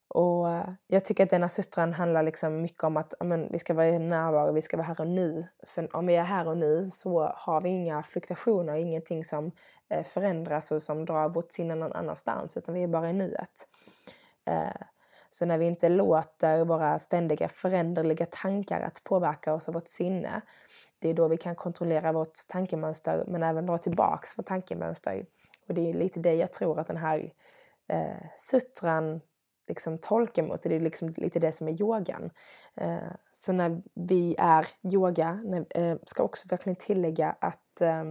och 0.08 0.50
eh, 0.50 0.70
jag 0.88 1.06
tycker 1.06 1.24
att 1.24 1.30
denna 1.30 1.50
sutran 1.50 1.94
handlar 1.94 2.24
liksom 2.24 2.62
mycket 2.62 2.84
om 2.84 2.98
att 2.98 3.14
amen, 3.20 3.48
vi 3.52 3.60
ska 3.60 3.74
vara 3.74 3.88
i 3.88 4.00
närvaro, 4.00 4.52
vi 4.52 4.62
ska 4.62 4.78
vara 4.78 4.88
här 4.88 5.02
och 5.02 5.08
nu. 5.08 5.48
För 5.68 5.96
om 5.96 6.08
vi 6.08 6.16
är 6.16 6.24
här 6.24 6.48
och 6.48 6.58
nu 6.58 6.90
så 6.94 7.32
har 7.36 7.62
vi 7.62 7.70
inga 7.70 8.04
fluktuationer, 8.04 8.76
ingenting 8.76 9.26
som 9.26 9.52
eh, 9.90 10.04
förändras 10.04 10.72
och 10.72 10.82
som 10.82 11.06
drar 11.06 11.30
vårt 11.30 11.52
sinne 11.52 11.76
någon 11.76 11.94
annanstans, 11.94 12.58
utan 12.58 12.76
vi 12.76 12.84
är 12.84 12.88
bara 12.88 13.10
i 13.10 13.14
nuet. 13.14 13.68
Eh, 14.46 14.82
så 15.30 15.46
när 15.46 15.58
vi 15.58 15.66
inte 15.66 15.90
låter 15.90 16.66
våra 16.66 17.00
ständiga 17.00 17.48
föränderliga 17.48 18.26
tankar 18.26 18.82
att 18.82 19.04
påverka 19.04 19.54
oss 19.54 19.68
och 19.68 19.74
vårt 19.74 19.88
sinne, 19.88 20.42
det 21.00 21.10
är 21.10 21.14
då 21.14 21.28
vi 21.28 21.38
kan 21.38 21.56
kontrollera 21.56 22.12
vårt 22.12 22.48
tankemönster 22.50 23.24
men 23.28 23.44
även 23.44 23.66
dra 23.66 23.78
tillbaks 23.78 24.38
vårt 24.38 24.46
tankemönster. 24.46 25.26
Och 25.68 25.74
det 25.74 25.90
är 25.90 25.94
lite 25.94 26.20
det 26.20 26.34
jag 26.34 26.54
tror 26.54 26.80
att 26.80 26.88
den 26.88 26.98
här 26.98 27.32
eh, 27.88 28.28
sutran 28.38 29.22
liksom 29.68 29.98
tolka 29.98 30.44
mot. 30.44 30.62
Det 30.62 30.76
är 30.76 30.80
liksom 30.80 31.14
lite 31.18 31.40
det 31.40 31.52
som 31.52 31.68
är 31.68 31.82
yogan. 31.82 32.30
Eh, 32.76 33.12
så 33.32 33.54
när 33.54 33.82
vi 33.94 34.36
är 34.40 34.68
yoga, 34.94 35.34
när, 35.34 35.66
eh, 35.70 35.98
ska 36.06 36.24
också 36.24 36.48
verkligen 36.48 36.76
tillägga 36.76 37.36
att 37.42 37.82
eh, 37.82 38.04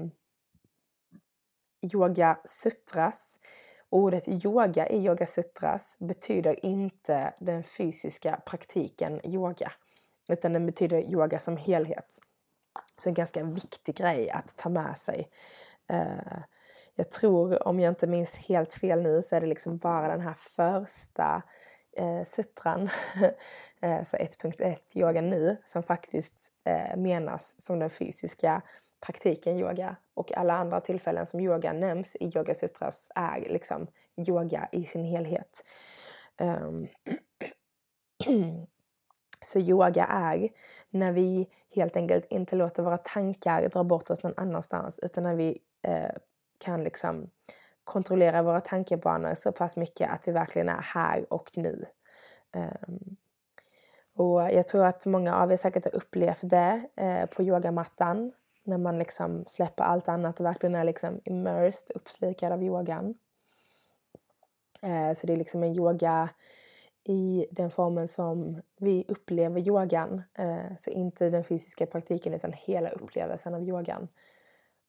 yoga 1.93 2.39
sutras, 2.45 3.39
ordet 3.91 4.29
yoga 4.29 4.89
i 4.89 5.07
yoga 5.07 5.27
sutras 5.27 5.97
betyder 5.99 6.67
inte 6.67 7.35
den 7.41 7.65
fysiska 7.65 8.41
praktiken 8.47 9.21
yoga, 9.27 9.73
utan 10.29 10.53
den 10.53 10.67
betyder 10.67 11.13
yoga 11.13 11.39
som 11.39 11.57
helhet. 11.57 12.19
Så 12.97 13.09
en 13.09 13.15
ganska 13.15 13.45
viktig 13.45 13.97
grej 13.97 14.31
att 14.31 14.57
ta 14.57 14.69
med 14.69 14.99
sig. 14.99 15.29
Eh, 15.89 16.39
jag 16.97 17.11
tror, 17.11 17.69
om 17.69 17.81
jag 17.81 17.91
inte 17.91 18.07
minns 18.07 18.37
helt 18.37 18.75
fel 18.75 19.03
nu, 19.03 19.23
så 19.23 19.37
är 19.37 19.41
det 19.41 19.47
liksom 19.47 19.76
bara 19.76 20.09
den 20.09 20.21
här 20.21 20.35
första 20.35 21.43
eh, 21.97 22.25
sutran, 22.25 22.88
så 23.81 24.17
1.1 24.17 24.76
yoga 24.95 25.21
nu, 25.21 25.57
som 25.65 25.83
faktiskt 25.83 26.53
eh, 26.65 26.97
menas 26.97 27.61
som 27.61 27.79
den 27.79 27.91
fysiska 27.91 28.62
praktiken 29.07 29.57
yoga. 29.57 29.97
Och 30.15 30.37
alla 30.37 30.55
andra 30.55 30.81
tillfällen 30.81 31.26
som 31.26 31.41
yoga 31.41 31.73
nämns 31.73 32.17
i 32.17 32.31
Yoga 32.37 32.55
Sutras 32.55 33.11
är 33.15 33.41
liksom 33.41 33.87
yoga 34.29 34.69
i 34.73 34.85
sin 34.85 35.05
helhet. 35.05 35.65
Um, 36.41 36.88
Så 39.41 39.59
yoga 39.59 40.05
är 40.05 40.49
när 40.91 41.12
vi 41.12 41.49
helt 41.75 41.97
enkelt 41.97 42.26
inte 42.31 42.57
låter 42.57 42.83
våra 42.83 42.99
tankar 42.99 43.69
dra 43.69 43.85
bort 43.85 44.11
oss 44.11 44.23
någon 44.23 44.35
annanstans 44.37 44.99
utan 45.03 45.25
när 45.25 45.37
vi 45.37 45.59
eh, 45.83 46.11
kan 46.59 46.85
liksom 46.85 47.31
kontrollera 47.85 48.43
våra 48.43 48.61
tankebanor 48.61 49.35
så 49.35 49.53
pass 49.53 49.77
mycket 49.77 50.11
att 50.11 50.29
vi 50.29 50.33
verkligen 50.33 50.69
är 50.69 50.83
här 50.83 51.33
och 51.33 51.51
nu. 51.57 51.85
Um, 52.55 53.17
och 54.17 54.41
jag 54.41 54.69
tror 54.69 54.87
att 54.87 55.07
många 55.07 55.35
av 55.35 55.53
er 55.53 55.57
säkert 55.57 55.85
har 55.85 55.97
upplevt 55.97 56.39
det 56.43 56.89
eh, 56.97 57.27
på 57.27 57.43
yogamattan 57.43 58.33
när 58.65 58.79
man 58.79 58.99
liksom 58.99 59.45
släpper 59.47 59.85
allt 59.85 60.09
annat 60.09 60.41
och 60.41 60.47
verkligen 60.47 60.75
är 60.75 60.85
liksom 60.85 61.21
immersed, 61.25 61.97
uppslukad 61.97 62.53
av 62.53 62.63
yogan. 62.63 63.15
Eh, 64.83 65.13
så 65.13 65.27
det 65.27 65.33
är 65.33 65.37
liksom 65.37 65.63
en 65.63 65.77
yoga 65.77 66.29
i 67.05 67.47
den 67.51 67.71
formen 67.71 68.09
som 68.09 68.63
vi 68.77 69.05
upplever 69.09 69.69
yogan. 69.69 70.23
Eh, 70.35 70.77
så 70.79 70.91
inte 70.91 71.31
den 71.31 71.45
fysiska 71.45 71.87
praktiken 71.87 72.35
utan 72.35 72.53
hela 72.53 72.89
upplevelsen 72.89 73.55
av 73.55 73.63
yogan. 73.63 74.09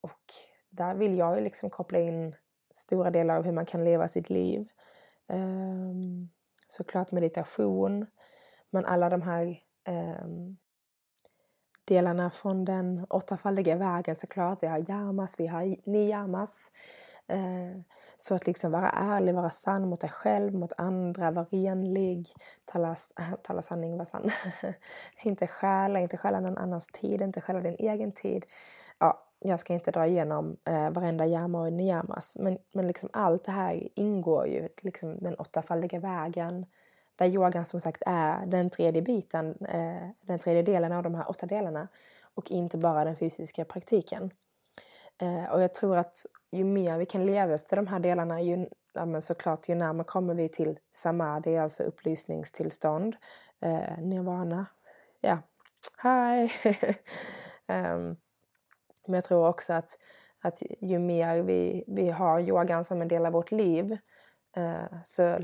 Och 0.02 0.34
där 0.78 0.96
vill 0.96 1.18
jag 1.18 1.44
liksom 1.44 1.70
koppla 1.70 2.00
in 2.00 2.36
stora 2.74 3.12
delar 3.12 3.38
av 3.38 3.44
hur 3.44 3.52
man 3.52 3.66
kan 3.66 3.84
leva 3.84 4.08
sitt 4.08 4.30
liv. 4.30 4.70
Um, 5.28 6.30
såklart 6.68 7.12
meditation, 7.12 8.06
men 8.70 8.86
alla 8.86 9.10
de 9.10 9.22
här 9.22 9.60
um, 9.88 10.58
delarna 11.86 12.30
från 12.30 12.66
den 12.66 13.06
åttafaldiga 13.10 13.76
vägen 13.76 14.16
såklart. 14.16 14.64
Vi 14.64 14.68
har 14.68 14.90
yamas, 14.90 15.36
vi 15.38 15.48
har 15.48 15.90
niyamas. 15.90 16.72
Ehm, 17.28 17.84
så 18.18 18.36
att 18.36 18.48
liksom 18.48 18.72
vara 18.72 18.90
ärlig, 18.90 19.34
vara 19.36 19.50
sann 19.50 19.90
mot 19.90 20.02
dig 20.02 20.10
själv, 20.10 20.54
mot 20.54 20.74
andra, 20.78 21.32
vara 21.32 21.46
renlig, 21.46 22.28
tala, 22.66 22.96
tala 23.44 23.62
sanning, 23.62 23.98
vara 23.98 24.06
sann. 24.06 24.32
inte 25.24 25.48
stjäla, 25.48 26.00
inte 26.00 26.18
stjäla 26.18 26.40
någon 26.40 26.58
annans 26.58 26.88
tid, 26.88 27.22
inte 27.22 27.42
stjäla 27.42 27.60
din 27.60 27.76
egen 27.80 28.12
tid. 28.12 28.46
Ja, 29.00 29.27
jag 29.40 29.60
ska 29.60 29.74
inte 29.74 29.92
dra 29.92 30.08
igenom 30.08 30.58
eh, 30.66 30.90
varenda 30.90 31.26
yama 31.26 31.62
och 31.62 31.74
niyamas, 31.74 32.38
men, 32.40 32.58
men 32.74 32.88
liksom 32.88 33.10
allt 33.14 33.46
det 33.46 33.52
här 33.52 33.90
ingår 33.96 34.48
ju, 34.48 34.70
liksom 34.82 35.18
den 35.20 35.36
åttafaldiga 35.36 36.00
vägen, 36.00 36.66
där 37.16 37.26
yogan 37.26 37.66
som 37.66 37.80
sagt 37.80 38.04
är 38.06 38.46
den 38.46 38.70
tredje 38.70 39.02
biten, 39.02 39.66
eh, 39.66 40.10
den 40.22 40.40
tredje 40.40 40.64
delen 40.64 40.92
av 40.92 41.04
de 41.04 41.16
här 41.16 41.30
åtta 41.30 41.46
delarna 41.46 41.88
och 42.34 42.52
inte 42.52 42.78
bara 42.78 43.06
den 43.06 43.16
fysiska 43.16 43.66
praktiken. 43.66 44.32
Eh, 45.22 45.54
och 45.54 45.62
jag 45.62 45.74
tror 45.74 45.98
att 45.98 46.16
ju 46.52 46.64
mer 46.64 46.98
vi 46.98 47.06
kan 47.06 47.26
leva 47.26 47.54
efter 47.54 47.76
de 47.76 47.88
här 47.88 48.00
delarna, 48.00 48.42
ju, 48.42 48.68
ja, 48.94 49.06
men 49.06 49.22
såklart 49.22 49.70
ju 49.70 49.76
närmare 49.76 50.06
kommer 50.06 50.34
vi 50.34 50.50
till 50.50 50.80
samadhi, 50.92 51.58
alltså 51.58 51.84
upplysningstillstånd, 51.84 53.16
eh, 53.62 53.98
nirvana. 54.02 54.66
Ja, 55.22 55.38
hi! 56.04 56.52
um, 57.68 58.18
men 59.08 59.16
jag 59.16 59.24
tror 59.24 59.48
också 59.48 59.74
att, 59.74 60.00
att 60.42 60.64
ju 60.82 61.00
mer 61.00 61.42
vi, 61.44 61.84
vi 61.88 62.10
har 62.10 62.40
yogan 62.40 62.86
som 62.86 63.02
en 63.02 63.08
del 63.08 63.26
av 63.26 63.34
vårt 63.34 63.52
liv 63.52 63.98
eh, 64.58 65.02
så 65.04 65.38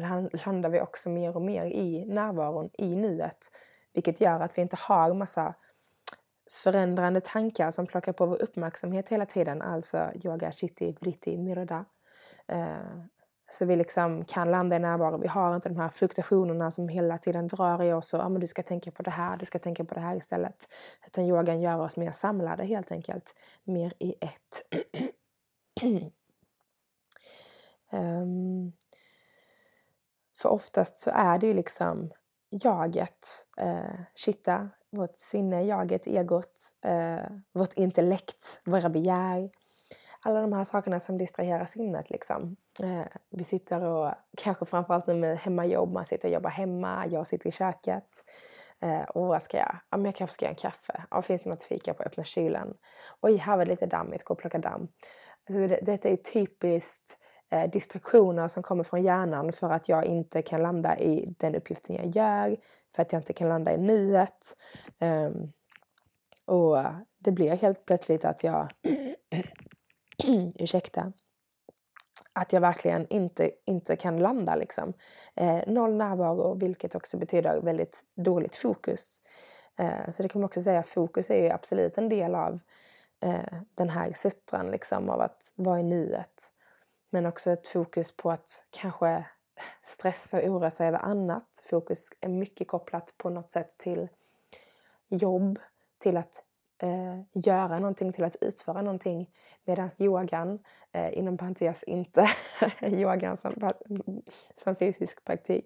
landar 0.46 0.70
vi 0.70 0.82
också 0.82 1.10
mer 1.10 1.36
och 1.36 1.41
mer 1.41 1.65
i 1.65 2.05
närvaron, 2.05 2.70
i 2.74 2.96
nuet. 2.96 3.38
Vilket 3.93 4.22
gör 4.22 4.39
att 4.39 4.58
vi 4.58 4.62
inte 4.62 4.77
har 4.79 5.13
massa 5.13 5.53
förändrande 6.51 7.22
tankar 7.22 7.72
som 7.72 7.88
plockar 7.88 8.13
på 8.13 8.25
vår 8.25 8.41
uppmärksamhet 8.41 9.10
hela 9.10 9.25
tiden, 9.25 9.62
alltså 9.62 10.12
yoga, 10.24 10.51
chitti, 10.51 10.98
vritti, 11.01 11.38
miroda. 11.38 11.86
Eh, 12.48 12.77
så 13.53 13.65
vi 13.65 13.75
liksom 13.75 14.25
kan 14.25 14.51
landa 14.51 14.75
i 14.75 14.79
närvaro. 14.79 15.17
Vi 15.17 15.27
har 15.27 15.55
inte 15.55 15.69
de 15.69 15.77
här 15.77 15.89
fluktuationerna 15.89 16.72
som 16.72 16.89
hela 16.89 17.17
tiden 17.17 17.48
drar 17.48 17.83
i 17.83 17.93
oss 17.93 18.13
och 18.13 18.19
ah, 18.19 18.29
men 18.29 18.41
du 18.41 18.48
ska 18.48 18.63
tänka 18.63 18.91
på 18.91 19.03
det 19.03 19.12
här, 19.12 19.38
du 19.38 19.45
ska 19.45 19.60
tänka 19.60 19.86
på 19.86 19.93
det 19.93 20.00
här 20.00 20.15
istället. 20.15 20.67
Utan 21.07 21.25
yogan 21.25 21.62
gör 21.62 21.79
oss 21.79 21.98
mer 21.98 22.12
samlade 22.12 22.65
helt 22.65 22.91
enkelt. 22.91 23.36
Mer 23.63 23.93
i 24.00 24.15
ett. 24.22 24.81
um, 27.91 28.74
för 30.38 30.50
oftast 30.50 30.98
så 30.98 31.12
är 31.13 31.39
det 31.39 31.48
ju 31.48 31.53
liksom 31.53 32.12
jaget, 32.50 33.48
eh, 33.57 34.00
chitta, 34.15 34.69
vårt 34.89 35.19
sinne, 35.19 35.63
jaget, 35.63 36.07
egot, 36.07 36.62
eh, 36.81 37.25
vårt 37.51 37.74
intellekt, 37.74 38.62
våra 38.65 38.89
begär. 38.89 39.50
Alla 40.25 40.42
de 40.42 40.53
här 40.53 40.63
sakerna 40.63 41.00
som 41.00 41.18
distraherar 41.18 41.65
sinnet 41.65 42.10
liksom. 42.10 42.56
Eh, 42.80 43.06
vi 43.30 43.44
sitter 43.44 43.82
och, 43.82 44.13
kanske 44.38 44.65
framförallt 44.65 45.08
nu 45.08 45.13
med 45.13 45.38
hemmajobb, 45.38 45.94
man 45.94 46.06
sitter 46.06 46.27
och 46.27 46.34
jobbar 46.34 46.50
hemma, 46.50 47.08
jag 47.08 47.27
sitter 47.27 47.48
i 47.50 47.51
köket. 47.51 48.24
Eh, 48.80 49.01
och 49.01 49.27
vad 49.27 49.44
ska 49.44 49.58
jag? 49.58 49.75
Ja, 49.89 49.98
men 49.98 50.06
jag 50.06 50.15
kanske 50.15 50.34
ska 50.34 50.46
göra 50.46 50.51
en 50.51 50.56
kaffe. 50.56 51.03
Ja, 51.12 51.22
finns 51.22 51.42
det 51.42 51.50
något 51.50 51.63
fika 51.63 51.94
på? 51.94 52.03
Öppna 52.03 52.24
kylen. 52.24 52.74
Oj, 53.22 53.36
här 53.38 53.58
var 53.58 53.65
det 53.65 53.72
lite 53.72 53.86
dammigt, 53.86 54.24
gå 54.24 54.34
och 54.34 54.39
plocka 54.39 54.58
damm. 54.58 54.88
Alltså, 55.50 55.68
det, 55.68 55.80
detta 55.82 56.10
är 56.10 56.15
typiskt 56.15 57.18
eh, 57.51 57.70
distraktioner 57.70 58.48
som 58.48 58.63
kommer 58.63 58.84
från 58.84 59.03
hjärnan 59.03 59.51
för 59.51 59.70
att 59.70 59.89
jag 59.89 60.06
inte 60.06 60.42
kan 60.42 60.62
landa 60.62 61.00
i 61.00 61.36
den 61.38 61.56
uppgiften 61.56 61.96
jag 61.96 62.06
gör, 62.06 62.58
för 62.96 63.01
att 63.01 63.12
jag 63.12 63.20
inte 63.20 63.34
kan 63.34 63.50
landa 63.50 63.74
i 63.74 63.77
nuet. 63.77 64.58
Ehm, 65.00 65.51
och 66.46 66.77
det 67.20 67.32
blir 67.32 67.56
helt 67.56 67.86
plötsligt 67.86 68.25
att 68.25 68.44
jag, 68.44 68.68
ursäkta, 70.55 71.12
att 72.34 72.53
jag 72.53 72.62
verkligen 72.62 73.08
inte, 73.08 73.51
inte 73.65 73.96
kan 73.96 74.17
landa 74.17 74.55
liksom. 74.55 74.93
Eh, 75.36 75.62
noll 75.67 75.96
närvaro, 75.96 76.55
vilket 76.55 76.96
också 76.96 77.17
betyder 77.17 77.62
väldigt 77.62 78.05
dåligt 78.15 78.55
fokus. 78.55 79.22
Eh, 79.77 80.10
så 80.10 80.24
det 80.24 80.29
kan 80.29 80.41
man 80.41 80.46
också 80.46 80.62
säga, 80.62 80.84
fokus 80.84 81.29
är 81.29 81.43
ju 81.43 81.50
absolut 81.50 81.98
en 81.98 82.10
del 82.10 82.36
av 82.36 82.60
eh, 83.19 83.60
den 83.76 83.89
här 83.89 84.13
sutran 84.13 84.71
liksom, 84.71 85.10
av 85.10 85.21
att 85.21 85.52
vara 85.56 85.80
i 85.80 85.84
nuet. 85.84 86.52
Men 87.10 87.26
också 87.26 87.52
ett 87.52 87.67
fokus 87.67 88.17
på 88.17 88.32
att 88.32 88.65
kanske 88.69 89.26
stressa 89.82 90.38
och 90.38 90.43
oroa 90.43 90.71
sig 90.71 90.88
över 90.88 90.99
annat. 90.99 91.63
Fokus 91.69 92.10
är 92.21 92.30
mycket 92.30 92.67
kopplat 92.67 93.13
på 93.17 93.30
något 93.30 93.52
sätt 93.52 93.78
till 93.78 94.08
jobb, 95.10 95.60
till 95.99 96.17
att 96.17 96.43
eh, 96.84 97.19
göra 97.34 97.80
någonting, 97.80 98.13
till 98.13 98.24
att 98.24 98.36
utföra 98.41 98.82
någonting. 98.82 99.30
Medan 99.65 99.89
yogan, 100.00 100.60
eh, 100.91 101.17
inom 101.17 101.38
parentes 101.38 101.84
inte 101.84 102.30
yogan 102.82 103.38
som, 103.38 103.72
som 104.56 104.76
fysisk 104.76 105.26
praktik, 105.26 105.65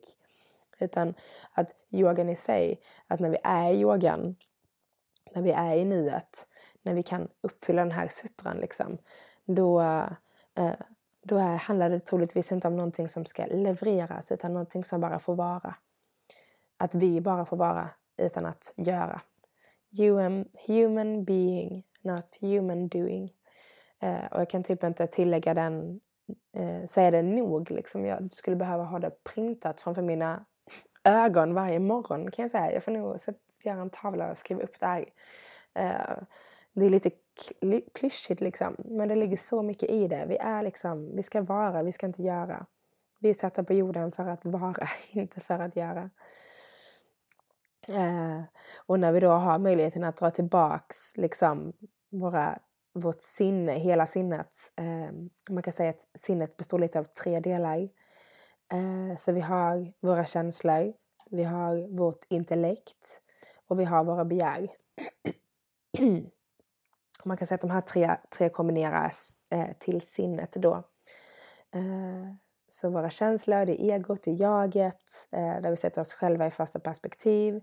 utan 0.79 1.13
att 1.51 1.71
yogan 1.91 2.29
i 2.29 2.35
sig, 2.35 2.81
att 3.07 3.19
när 3.19 3.29
vi 3.29 3.37
är 3.43 3.71
i 3.71 3.81
yogan, 3.81 4.35
när 5.35 5.41
vi 5.41 5.51
är 5.51 5.75
i 5.75 5.85
nuet, 5.85 6.47
när 6.81 6.93
vi 6.93 7.03
kan 7.03 7.27
uppfylla 7.41 7.81
den 7.81 7.91
här 7.91 8.07
sutran 8.07 8.57
liksom, 8.57 8.97
då, 9.45 9.81
eh, 10.55 10.75
då 11.23 11.37
är, 11.37 11.55
handlar 11.55 11.89
det 11.89 11.99
troligtvis 11.99 12.51
inte 12.51 12.67
om 12.67 12.75
någonting 12.75 13.09
som 13.09 13.25
ska 13.25 13.45
levereras 13.45 14.31
utan 14.31 14.53
någonting 14.53 14.83
som 14.83 15.01
bara 15.01 15.19
får 15.19 15.35
vara. 15.35 15.75
Att 16.77 16.95
vi 16.95 17.21
bara 17.21 17.45
får 17.45 17.57
vara 17.57 17.89
utan 18.17 18.45
att 18.45 18.73
göra. 18.75 19.21
Human, 19.97 20.45
human 20.67 21.23
being, 21.23 21.83
not 22.01 22.37
human 22.41 22.87
doing. 22.87 23.31
Eh, 23.99 24.25
och 24.31 24.41
jag 24.41 24.49
kan 24.49 24.63
typ 24.63 24.83
inte 24.83 25.07
tillägga 25.07 25.53
den, 25.53 25.99
eh, 26.53 26.85
säga 26.85 27.11
det 27.11 27.21
nog. 27.21 27.71
Liksom. 27.71 28.05
Jag 28.05 28.33
skulle 28.33 28.55
behöva 28.55 28.83
ha 28.83 28.99
det 28.99 29.23
printat 29.23 29.81
framför 29.81 30.01
mina 30.01 30.45
ögon 31.03 31.53
varje 31.53 31.79
morgon 31.79 32.31
kan 32.31 32.43
jag 32.43 32.51
säga. 32.51 32.73
Jag 32.73 32.83
får 32.83 32.91
nog 32.91 33.17
göra 33.63 33.81
en 33.81 33.89
tavla 33.89 34.31
och 34.31 34.37
skriva 34.37 34.61
upp 34.61 34.79
det 34.79 34.85
här. 34.85 35.05
Eh, 35.73 36.23
det 36.73 36.85
är 36.85 36.89
lite 36.89 37.11
klyschigt 37.93 38.41
liksom, 38.41 38.75
men 38.77 39.07
det 39.07 39.15
ligger 39.15 39.37
så 39.37 39.61
mycket 39.61 39.89
i 39.89 40.07
det. 40.07 40.25
Vi 40.27 40.37
är 40.37 40.63
liksom, 40.63 41.15
vi 41.15 41.23
ska 41.23 41.41
vara, 41.41 41.83
vi 41.83 41.91
ska 41.91 42.05
inte 42.05 42.23
göra. 42.23 42.65
Vi 43.19 43.29
är 43.29 43.33
satta 43.33 43.63
på 43.63 43.73
jorden 43.73 44.11
för 44.11 44.23
att 44.23 44.45
vara, 44.45 44.87
inte 45.11 45.41
för 45.41 45.59
att 45.59 45.75
göra. 45.75 46.09
Eh, 47.89 48.41
och 48.85 48.99
när 48.99 49.11
vi 49.11 49.19
då 49.19 49.29
har 49.29 49.59
möjligheten 49.59 50.03
att 50.03 50.17
dra 50.17 50.31
tillbaks 50.31 51.17
liksom 51.17 51.73
våra, 52.11 52.59
vårt 52.93 53.21
sinne, 53.21 53.71
hela 53.71 54.05
sinnet. 54.05 54.51
Eh, 54.75 55.11
man 55.49 55.63
kan 55.63 55.73
säga 55.73 55.89
att 55.89 56.21
sinnet 56.21 56.57
består 56.57 56.79
lite 56.79 56.99
av 56.99 57.03
tre 57.03 57.39
delar. 57.39 57.89
Eh, 58.71 59.17
så 59.17 59.31
vi 59.31 59.41
har 59.41 59.93
våra 59.99 60.25
känslor, 60.25 60.93
vi 61.29 61.43
har 61.43 61.97
vårt 61.97 62.25
intellekt 62.29 63.21
och 63.67 63.79
vi 63.79 63.83
har 63.83 64.03
våra 64.03 64.25
begär. 64.25 64.67
Man 67.25 67.37
kan 67.37 67.47
säga 67.47 67.55
att 67.55 67.61
de 67.61 67.71
här 67.71 67.81
tre, 67.81 68.15
tre 68.37 68.49
kombineras 68.49 69.31
eh, 69.51 69.69
till 69.79 70.01
sinnet 70.01 70.51
då. 70.51 70.73
Eh, 71.71 72.33
så 72.69 72.89
våra 72.89 73.09
känslor, 73.09 73.65
det 73.65 73.81
är 73.81 73.95
egot, 73.95 74.23
det 74.23 74.31
är 74.31 74.41
jaget, 74.41 75.27
eh, 75.31 75.61
där 75.61 75.69
vi 75.69 75.75
sätter 75.75 76.01
oss 76.01 76.13
själva 76.13 76.47
i 76.47 76.51
första 76.51 76.79
perspektiv. 76.79 77.61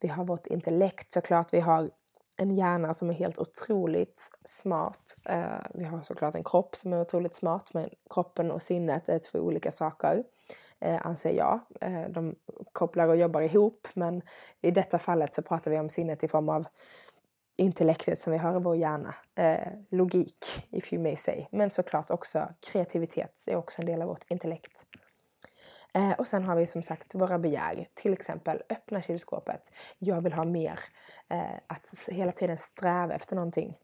Vi 0.00 0.08
har 0.08 0.24
vårt 0.24 0.46
intellekt 0.46 1.12
såklart, 1.12 1.54
vi 1.54 1.60
har 1.60 1.90
en 2.36 2.56
hjärna 2.56 2.94
som 2.94 3.10
är 3.10 3.14
helt 3.14 3.38
otroligt 3.38 4.30
smart. 4.44 5.16
Eh, 5.24 5.44
vi 5.74 5.84
har 5.84 6.02
såklart 6.02 6.34
en 6.34 6.44
kropp 6.44 6.76
som 6.76 6.92
är 6.92 7.00
otroligt 7.00 7.34
smart, 7.34 7.74
men 7.74 7.90
kroppen 8.10 8.50
och 8.50 8.62
sinnet 8.62 9.08
är 9.08 9.18
två 9.18 9.38
olika 9.38 9.70
saker, 9.70 10.24
eh, 10.78 11.06
anser 11.06 11.32
jag. 11.32 11.60
Eh, 11.80 12.08
de 12.08 12.36
kopplar 12.72 13.08
och 13.08 13.16
jobbar 13.16 13.40
ihop, 13.40 13.88
men 13.94 14.22
i 14.60 14.70
detta 14.70 14.98
fallet 14.98 15.34
så 15.34 15.42
pratar 15.42 15.70
vi 15.70 15.78
om 15.78 15.90
sinnet 15.90 16.24
i 16.24 16.28
form 16.28 16.48
av 16.48 16.66
intellektet 17.60 18.18
som 18.18 18.32
vi 18.32 18.38
har 18.38 18.56
i 18.56 18.62
vår 18.62 18.76
hjärna. 18.76 19.14
Eh, 19.34 19.68
logik, 19.90 20.66
if 20.70 20.92
you 20.92 21.02
may 21.02 21.16
say. 21.16 21.46
Men 21.50 21.70
såklart 21.70 22.10
också 22.10 22.48
kreativitet 22.72 23.44
är 23.46 23.56
också 23.56 23.82
en 23.82 23.86
del 23.86 24.02
av 24.02 24.08
vårt 24.08 24.24
intellekt. 24.30 24.86
Eh, 25.94 26.12
och 26.12 26.26
sen 26.26 26.44
har 26.44 26.56
vi 26.56 26.66
som 26.66 26.82
sagt 26.82 27.14
våra 27.14 27.38
begär. 27.38 27.88
Till 27.94 28.12
exempel 28.12 28.62
öppna 28.68 29.02
kylskåpet. 29.02 29.60
Jag 29.98 30.20
vill 30.22 30.32
ha 30.32 30.44
mer. 30.44 30.80
Eh, 31.28 31.54
att 31.66 32.08
hela 32.08 32.32
tiden 32.32 32.58
sträva 32.58 33.14
efter 33.14 33.36
någonting. 33.36 33.76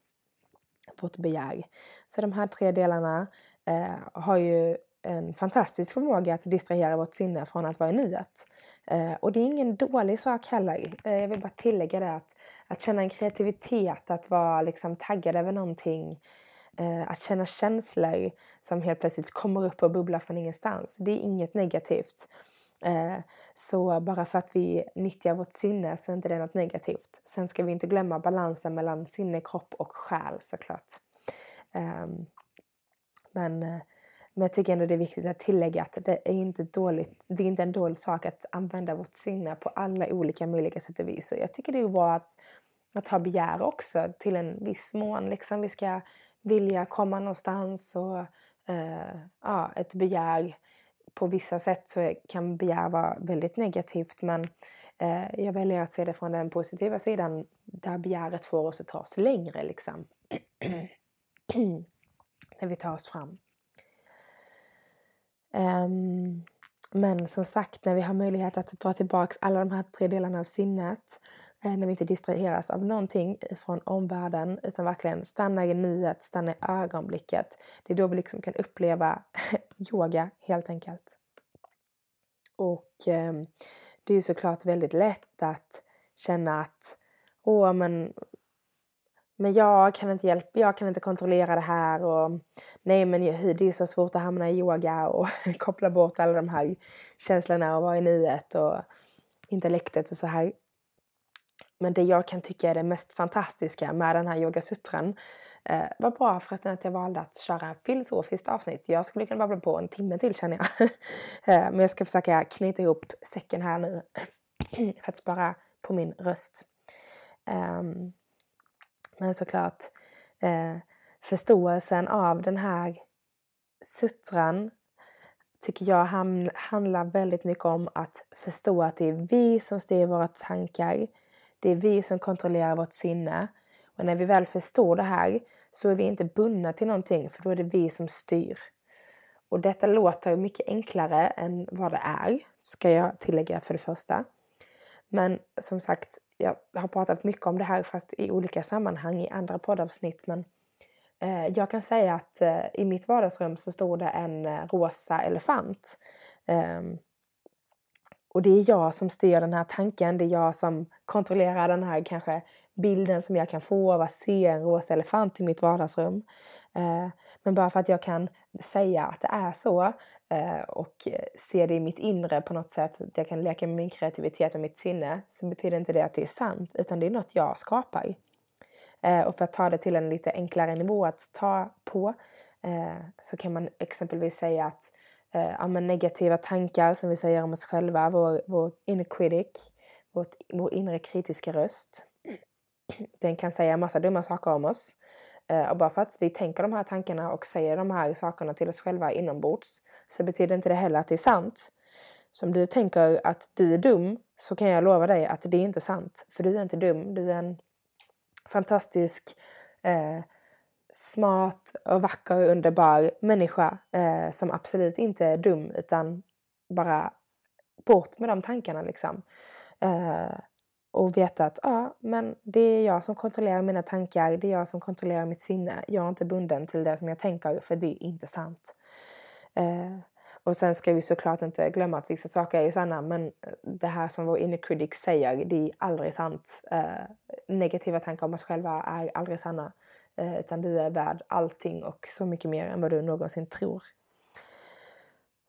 Vårt 1.00 1.16
begär. 1.16 1.62
Så 2.06 2.20
de 2.20 2.32
här 2.32 2.46
tre 2.46 2.72
delarna 2.72 3.26
eh, 3.64 3.96
har 4.12 4.36
ju 4.36 4.76
en 5.06 5.34
fantastisk 5.34 5.92
förmåga 5.92 6.34
att 6.34 6.42
distrahera 6.42 6.96
vårt 6.96 7.14
sinne 7.14 7.46
från 7.46 7.66
att 7.66 7.80
vara 7.80 7.90
i 7.90 7.96
nuet. 7.96 8.46
Eh, 8.86 9.12
och 9.12 9.32
det 9.32 9.40
är 9.40 9.44
ingen 9.44 9.76
dålig 9.76 10.20
sak 10.20 10.46
heller. 10.46 10.94
Eh, 11.04 11.14
jag 11.14 11.28
vill 11.28 11.40
bara 11.40 11.52
tillägga 11.56 12.00
det 12.00 12.14
att, 12.14 12.28
att 12.66 12.82
känna 12.82 13.02
en 13.02 13.08
kreativitet, 13.08 14.10
att 14.10 14.30
vara 14.30 14.62
liksom 14.62 14.96
taggad 14.96 15.36
över 15.36 15.52
någonting, 15.52 16.20
eh, 16.78 17.10
att 17.10 17.22
känna 17.22 17.46
känslor 17.46 18.30
som 18.60 18.82
helt 18.82 19.00
plötsligt 19.00 19.30
kommer 19.30 19.64
upp 19.66 19.82
och 19.82 19.90
bubblar 19.90 20.18
från 20.18 20.38
ingenstans. 20.38 20.96
Det 20.98 21.10
är 21.10 21.18
inget 21.18 21.54
negativt. 21.54 22.28
Eh, 22.84 23.16
så 23.54 24.00
bara 24.00 24.24
för 24.24 24.38
att 24.38 24.50
vi 24.56 24.84
nyttjar 24.94 25.34
vårt 25.34 25.52
sinne 25.52 25.96
så 25.96 26.12
är 26.12 26.16
inte 26.16 26.28
det 26.28 26.38
något 26.38 26.54
negativt. 26.54 27.20
Sen 27.24 27.48
ska 27.48 27.64
vi 27.64 27.72
inte 27.72 27.86
glömma 27.86 28.18
balansen 28.18 28.74
mellan 28.74 29.06
sinne, 29.06 29.40
kropp 29.40 29.74
och 29.78 29.96
själ 29.96 30.38
såklart. 30.40 31.00
Ehm, 31.72 32.26
men 33.32 33.62
eh, 33.62 33.80
men 34.36 34.42
jag 34.42 34.52
tycker 34.52 34.72
ändå 34.72 34.86
det 34.86 34.94
är 34.94 34.98
viktigt 34.98 35.26
att 35.26 35.38
tillägga 35.38 35.82
att 35.82 35.98
det 36.04 36.18
är 36.24 36.32
inte 36.32 36.62
dåligt, 36.62 37.24
det 37.28 37.42
är 37.42 37.46
inte 37.46 37.62
en 37.62 37.72
dålig 37.72 37.98
sak 37.98 38.26
att 38.26 38.44
använda 38.52 38.94
vårt 38.94 39.16
sinne 39.16 39.54
på 39.54 39.68
alla 39.68 40.06
olika 40.12 40.46
möjliga 40.46 40.80
sätt 40.80 40.98
och 40.98 41.08
vis. 41.08 41.32
Och 41.32 41.38
jag 41.38 41.52
tycker 41.52 41.72
det 41.72 41.80
är 41.80 41.88
bra 41.88 42.12
att, 42.12 42.28
att 42.94 43.08
ha 43.08 43.18
begär 43.18 43.62
också 43.62 44.12
till 44.18 44.36
en 44.36 44.64
viss 44.64 44.94
mån. 44.94 45.30
Liksom 45.30 45.60
vi 45.60 45.68
ska 45.68 46.00
vilja 46.42 46.86
komma 46.86 47.18
någonstans 47.18 47.96
och 47.96 48.18
eh, 48.74 49.20
ja, 49.42 49.72
ett 49.76 49.94
begär 49.94 50.56
på 51.14 51.26
vissa 51.26 51.58
sätt 51.58 51.90
så 51.90 52.14
kan 52.28 52.56
begär 52.56 52.88
vara 52.88 53.16
väldigt 53.20 53.56
negativt 53.56 54.22
men 54.22 54.48
eh, 54.98 55.44
jag 55.44 55.52
väljer 55.52 55.82
att 55.82 55.92
se 55.92 56.04
det 56.04 56.12
från 56.12 56.32
den 56.32 56.50
positiva 56.50 56.98
sidan 56.98 57.46
där 57.64 57.98
begäret 57.98 58.44
får 58.44 58.66
oss 58.66 58.80
att 58.80 58.86
ta 58.86 58.98
oss 58.98 59.16
längre 59.16 59.62
liksom. 59.62 60.04
När 62.60 62.66
vi 62.66 62.76
tar 62.76 62.94
oss 62.94 63.08
fram. 63.08 63.38
Um, 65.56 66.44
men 66.92 67.28
som 67.28 67.44
sagt, 67.44 67.84
när 67.84 67.94
vi 67.94 68.00
har 68.00 68.14
möjlighet 68.14 68.56
att 68.56 68.80
dra 68.80 68.92
tillbaka 68.92 69.36
alla 69.40 69.58
de 69.58 69.70
här 69.70 69.82
tre 69.82 70.08
delarna 70.08 70.40
av 70.40 70.44
sinnet, 70.44 71.20
eh, 71.64 71.76
när 71.76 71.86
vi 71.86 71.90
inte 71.90 72.04
distraheras 72.04 72.70
av 72.70 72.84
någonting 72.84 73.38
från 73.56 73.80
omvärlden, 73.84 74.60
utan 74.62 74.84
verkligen 74.84 75.24
stanna 75.24 75.66
i 75.66 75.74
nuet, 75.74 76.22
stanna 76.22 76.52
i 76.52 76.56
ögonblicket. 76.60 77.58
Det 77.82 77.92
är 77.92 77.96
då 77.96 78.06
vi 78.06 78.16
liksom 78.16 78.42
kan 78.42 78.54
uppleva 78.54 79.22
yoga 79.92 80.30
helt 80.40 80.70
enkelt. 80.70 81.10
Och 82.56 83.08
eh, 83.08 83.32
det 84.04 84.14
är 84.14 84.20
såklart 84.20 84.64
väldigt 84.64 84.92
lätt 84.92 85.42
att 85.42 85.82
känna 86.16 86.60
att 86.60 86.98
åh, 87.44 87.72
men 87.72 88.12
men 89.36 89.52
jag 89.52 89.94
kan 89.94 90.10
inte 90.10 90.26
hjälpa, 90.26 90.48
jag 90.52 90.76
kan 90.76 90.88
inte 90.88 91.00
kontrollera 91.00 91.54
det 91.54 91.60
här 91.60 92.04
och 92.04 92.40
nej 92.82 93.04
men 93.04 93.20
det 93.56 93.60
är 93.60 93.72
så 93.72 93.86
svårt 93.86 94.14
att 94.14 94.22
hamna 94.22 94.50
i 94.50 94.58
yoga 94.58 95.08
och 95.08 95.28
koppla 95.58 95.90
bort 95.90 96.18
alla 96.18 96.32
de 96.32 96.48
här 96.48 96.76
känslorna 97.18 97.76
och 97.76 97.82
vara 97.82 97.98
i 97.98 98.00
nuet 98.00 98.54
och 98.54 98.76
intellektet 99.48 100.10
och 100.10 100.16
så 100.16 100.26
här. 100.26 100.52
Men 101.78 101.92
det 101.92 102.02
jag 102.02 102.28
kan 102.28 102.40
tycka 102.40 102.70
är 102.70 102.74
det 102.74 102.82
mest 102.82 103.12
fantastiska 103.12 103.92
med 103.92 104.16
den 104.16 104.26
här 104.26 104.36
yogasutran 104.36 105.16
eh, 105.64 105.88
var 105.98 106.10
bra 106.10 106.40
förresten 106.40 106.72
att 106.72 106.84
jag 106.84 106.90
valde 106.90 107.20
att 107.20 107.38
köra 107.38 107.74
filosofiskt 107.84 108.48
avsnitt. 108.48 108.84
Jag 108.88 109.06
skulle 109.06 109.26
kunna 109.26 109.38
babbla 109.38 109.60
på 109.60 109.78
en 109.78 109.88
timme 109.88 110.18
till 110.18 110.34
känner 110.34 110.56
jag. 110.56 110.90
eh, 111.54 111.70
men 111.70 111.80
jag 111.80 111.90
ska 111.90 112.04
försöka 112.04 112.44
knyta 112.44 112.82
ihop 112.82 113.12
säcken 113.22 113.62
här 113.62 113.78
nu 113.78 114.02
för 115.02 115.08
att 115.08 115.16
spara 115.16 115.54
på 115.82 115.92
min 115.92 116.12
röst. 116.12 116.64
Um, 117.50 118.12
men 119.18 119.34
såklart 119.34 119.82
eh, 120.40 120.76
förståelsen 121.22 122.08
av 122.08 122.42
den 122.42 122.56
här 122.56 122.96
sutran 123.84 124.70
tycker 125.60 125.88
jag 125.88 126.04
handlar 126.54 127.04
väldigt 127.04 127.44
mycket 127.44 127.64
om 127.64 127.88
att 127.94 128.24
förstå 128.36 128.82
att 128.82 128.96
det 128.96 129.08
är 129.08 129.12
vi 129.12 129.60
som 129.60 129.80
styr 129.80 130.06
våra 130.06 130.28
tankar. 130.28 131.06
Det 131.60 131.70
är 131.70 131.76
vi 131.76 132.02
som 132.02 132.18
kontrollerar 132.18 132.76
vårt 132.76 132.92
sinne. 132.92 133.48
Och 133.98 134.04
när 134.04 134.16
vi 134.16 134.24
väl 134.24 134.46
förstår 134.46 134.96
det 134.96 135.02
här 135.02 135.40
så 135.70 135.88
är 135.88 135.94
vi 135.94 136.02
inte 136.02 136.24
bundna 136.24 136.72
till 136.72 136.86
någonting 136.86 137.30
för 137.30 137.42
då 137.42 137.50
är 137.50 137.56
det 137.56 137.62
vi 137.62 137.90
som 137.90 138.08
styr. 138.08 138.58
Och 139.48 139.60
detta 139.60 139.86
låter 139.86 140.36
mycket 140.36 140.68
enklare 140.68 141.26
än 141.26 141.68
vad 141.72 141.92
det 141.92 142.00
är, 142.02 142.40
ska 142.62 142.90
jag 142.90 143.18
tillägga 143.18 143.60
för 143.60 143.74
det 143.74 143.78
första. 143.78 144.24
Men 145.08 145.38
som 145.60 145.80
sagt, 145.80 146.18
jag 146.38 146.56
har 146.74 146.88
pratat 146.88 147.24
mycket 147.24 147.46
om 147.46 147.58
det 147.58 147.64
här 147.64 147.82
fast 147.82 148.14
i 148.18 148.30
olika 148.30 148.62
sammanhang 148.62 149.20
i 149.20 149.28
andra 149.28 149.58
poddavsnitt. 149.58 150.26
Men 150.26 150.44
eh, 151.20 151.46
jag 151.46 151.70
kan 151.70 151.82
säga 151.82 152.14
att 152.14 152.40
eh, 152.40 152.64
i 152.74 152.84
mitt 152.84 153.08
vardagsrum 153.08 153.56
så 153.56 153.72
stod 153.72 153.98
det 153.98 154.08
en 154.08 154.46
eh, 154.46 154.66
rosa 154.66 155.18
elefant. 155.20 155.98
Ehm, 156.46 156.98
och 158.36 158.42
det 158.42 158.50
är 158.50 158.70
jag 158.70 158.94
som 158.94 159.10
styr 159.10 159.40
den 159.40 159.52
här 159.52 159.64
tanken, 159.64 160.18
det 160.18 160.24
är 160.24 160.28
jag 160.28 160.54
som 160.54 160.86
kontrollerar 161.04 161.68
den 161.68 161.82
här 161.82 162.04
kanske 162.04 162.42
bilden 162.74 163.22
som 163.22 163.36
jag 163.36 163.48
kan 163.48 163.60
få 163.60 163.92
av 163.92 164.00
att 164.00 164.12
se 164.12 164.46
en 164.46 164.62
rosa 164.62 164.94
elefant 164.94 165.40
i 165.40 165.42
mitt 165.42 165.62
vardagsrum. 165.62 166.22
Eh, 166.74 167.08
men 167.42 167.54
bara 167.54 167.70
för 167.70 167.80
att 167.80 167.88
jag 167.88 168.02
kan 168.02 168.28
säga 168.60 169.04
att 169.04 169.20
det 169.20 169.28
är 169.32 169.52
så 169.52 169.82
eh, 170.30 170.62
och 170.68 170.94
se 171.38 171.66
det 171.66 171.74
i 171.74 171.80
mitt 171.80 171.98
inre 171.98 172.40
på 172.40 172.54
något 172.54 172.70
sätt, 172.70 173.00
att 173.00 173.18
jag 173.18 173.28
kan 173.28 173.42
leka 173.42 173.66
med 173.66 173.76
min 173.76 173.90
kreativitet 173.90 174.54
och 174.54 174.60
mitt 174.60 174.78
sinne, 174.78 175.20
så 175.28 175.46
betyder 175.46 175.76
inte 175.76 175.92
det 175.92 176.04
att 176.04 176.14
det 176.14 176.22
är 176.22 176.26
sant, 176.26 176.70
utan 176.74 177.00
det 177.00 177.06
är 177.06 177.10
något 177.10 177.34
jag 177.34 177.58
skapar. 177.58 178.14
Eh, 179.02 179.26
och 179.26 179.36
för 179.36 179.44
att 179.44 179.52
ta 179.52 179.70
det 179.70 179.78
till 179.78 179.96
en 179.96 180.10
lite 180.10 180.30
enklare 180.30 180.74
nivå 180.74 181.06
att 181.06 181.30
ta 181.32 181.74
på 181.84 182.14
eh, 182.62 182.96
så 183.22 183.36
kan 183.36 183.52
man 183.52 183.68
exempelvis 183.78 184.36
säga 184.36 184.66
att 184.66 184.92
Eh, 185.34 185.54
ja, 185.58 185.66
negativa 185.66 186.36
tankar 186.36 186.94
som 186.94 187.08
vi 187.10 187.16
säger 187.16 187.42
om 187.42 187.52
oss 187.52 187.64
själva, 187.64 188.10
vår, 188.10 188.42
vår 188.46 188.72
inner 188.86 189.04
critic, 189.04 189.72
vårt, 190.12 190.34
vår 190.52 190.74
inre 190.74 190.98
kritiska 190.98 191.52
röst, 191.52 192.04
den 193.18 193.36
kan 193.36 193.52
säga 193.52 193.76
massa 193.76 194.00
dumma 194.00 194.22
saker 194.22 194.50
om 194.50 194.64
oss. 194.64 194.96
Eh, 195.48 195.70
och 195.70 195.76
bara 195.76 195.90
för 195.90 196.02
att 196.02 196.16
vi 196.20 196.30
tänker 196.30 196.62
de 196.62 196.72
här 196.72 196.84
tankarna 196.84 197.32
och 197.32 197.46
säger 197.46 197.76
de 197.76 197.90
här 197.90 198.14
sakerna 198.14 198.54
till 198.54 198.68
oss 198.68 198.80
själva 198.80 199.12
inombords 199.12 199.82
så 200.08 200.24
betyder 200.24 200.54
inte 200.54 200.68
det 200.68 200.74
heller 200.74 201.00
att 201.00 201.08
det 201.08 201.14
är 201.14 201.18
sant. 201.18 201.72
Så 202.32 202.46
om 202.46 202.52
du 202.52 202.66
tänker 202.66 203.20
att 203.24 203.50
du 203.54 203.74
är 203.74 203.78
dum 203.78 204.18
så 204.36 204.56
kan 204.56 204.68
jag 204.68 204.84
lova 204.84 205.06
dig 205.06 205.26
att 205.26 205.42
det 205.42 205.56
är 205.56 205.62
inte 205.62 205.80
sant. 205.80 206.26
För 206.30 206.42
du 206.42 206.56
är 206.56 206.62
inte 206.62 206.76
dum, 206.76 207.14
du 207.14 207.30
är 207.30 207.34
en 207.34 207.58
fantastisk, 208.48 209.36
eh, 209.82 210.18
smart 210.96 211.76
och 211.84 212.02
vacker, 212.02 212.36
och 212.36 212.50
underbar 212.50 213.10
människa 213.20 213.78
eh, 213.92 214.30
som 214.30 214.50
absolut 214.50 214.98
inte 214.98 215.26
är 215.26 215.36
dum 215.36 215.70
utan 215.70 216.22
bara 216.68 217.12
bort 217.86 218.18
med 218.18 218.28
de 218.28 218.42
tankarna 218.42 218.82
liksom. 218.82 219.22
Eh, 219.80 220.38
och 220.90 221.16
veta 221.16 221.44
att 221.44 221.58
ja, 221.62 221.96
men 222.00 222.34
det 222.42 222.60
är 222.60 222.86
jag 222.86 223.04
som 223.04 223.14
kontrollerar 223.14 223.62
mina 223.62 223.82
tankar, 223.82 224.36
det 224.36 224.48
är 224.48 224.52
jag 224.52 224.68
som 224.68 224.80
kontrollerar 224.80 225.26
mitt 225.26 225.40
sinne. 225.40 225.84
Jag 225.88 226.04
är 226.04 226.08
inte 226.08 226.24
bunden 226.24 226.66
till 226.66 226.84
det 226.84 226.96
som 226.96 227.08
jag 227.08 227.18
tänker 227.18 227.60
för 227.60 227.76
det 227.76 227.86
är 227.86 228.02
inte 228.02 228.26
sant. 228.26 228.74
Eh, 229.54 229.98
och 230.44 230.56
sen 230.56 230.74
ska 230.74 230.92
vi 230.92 231.02
såklart 231.02 231.42
inte 231.42 231.70
glömma 231.70 231.98
att 231.98 232.10
vissa 232.10 232.28
saker 232.28 232.58
är 232.58 232.62
ju 232.62 232.72
sanna 232.72 233.02
men 233.02 233.32
det 233.62 233.86
här 233.86 234.08
som 234.08 234.26
vår 234.26 234.38
inner 234.38 234.56
critic 234.56 234.94
säger, 234.94 235.44
det 235.44 235.56
är 235.56 235.70
aldrig 235.78 236.14
sant. 236.14 236.62
Eh, 236.70 236.84
negativa 237.48 238.00
tankar 238.00 238.26
om 238.26 238.34
oss 238.34 238.42
själva 238.42 238.82
är 238.82 239.10
aldrig 239.14 239.40
sanna. 239.40 239.72
Eh, 240.16 240.40
utan 240.40 240.60
du 240.60 240.80
är 240.80 240.90
värd 240.90 241.22
allting 241.28 241.84
och 241.84 242.06
så 242.08 242.26
mycket 242.26 242.50
mer 242.50 242.68
än 242.68 242.80
vad 242.80 242.90
du 242.90 243.02
någonsin 243.02 243.46
tror. 243.46 243.82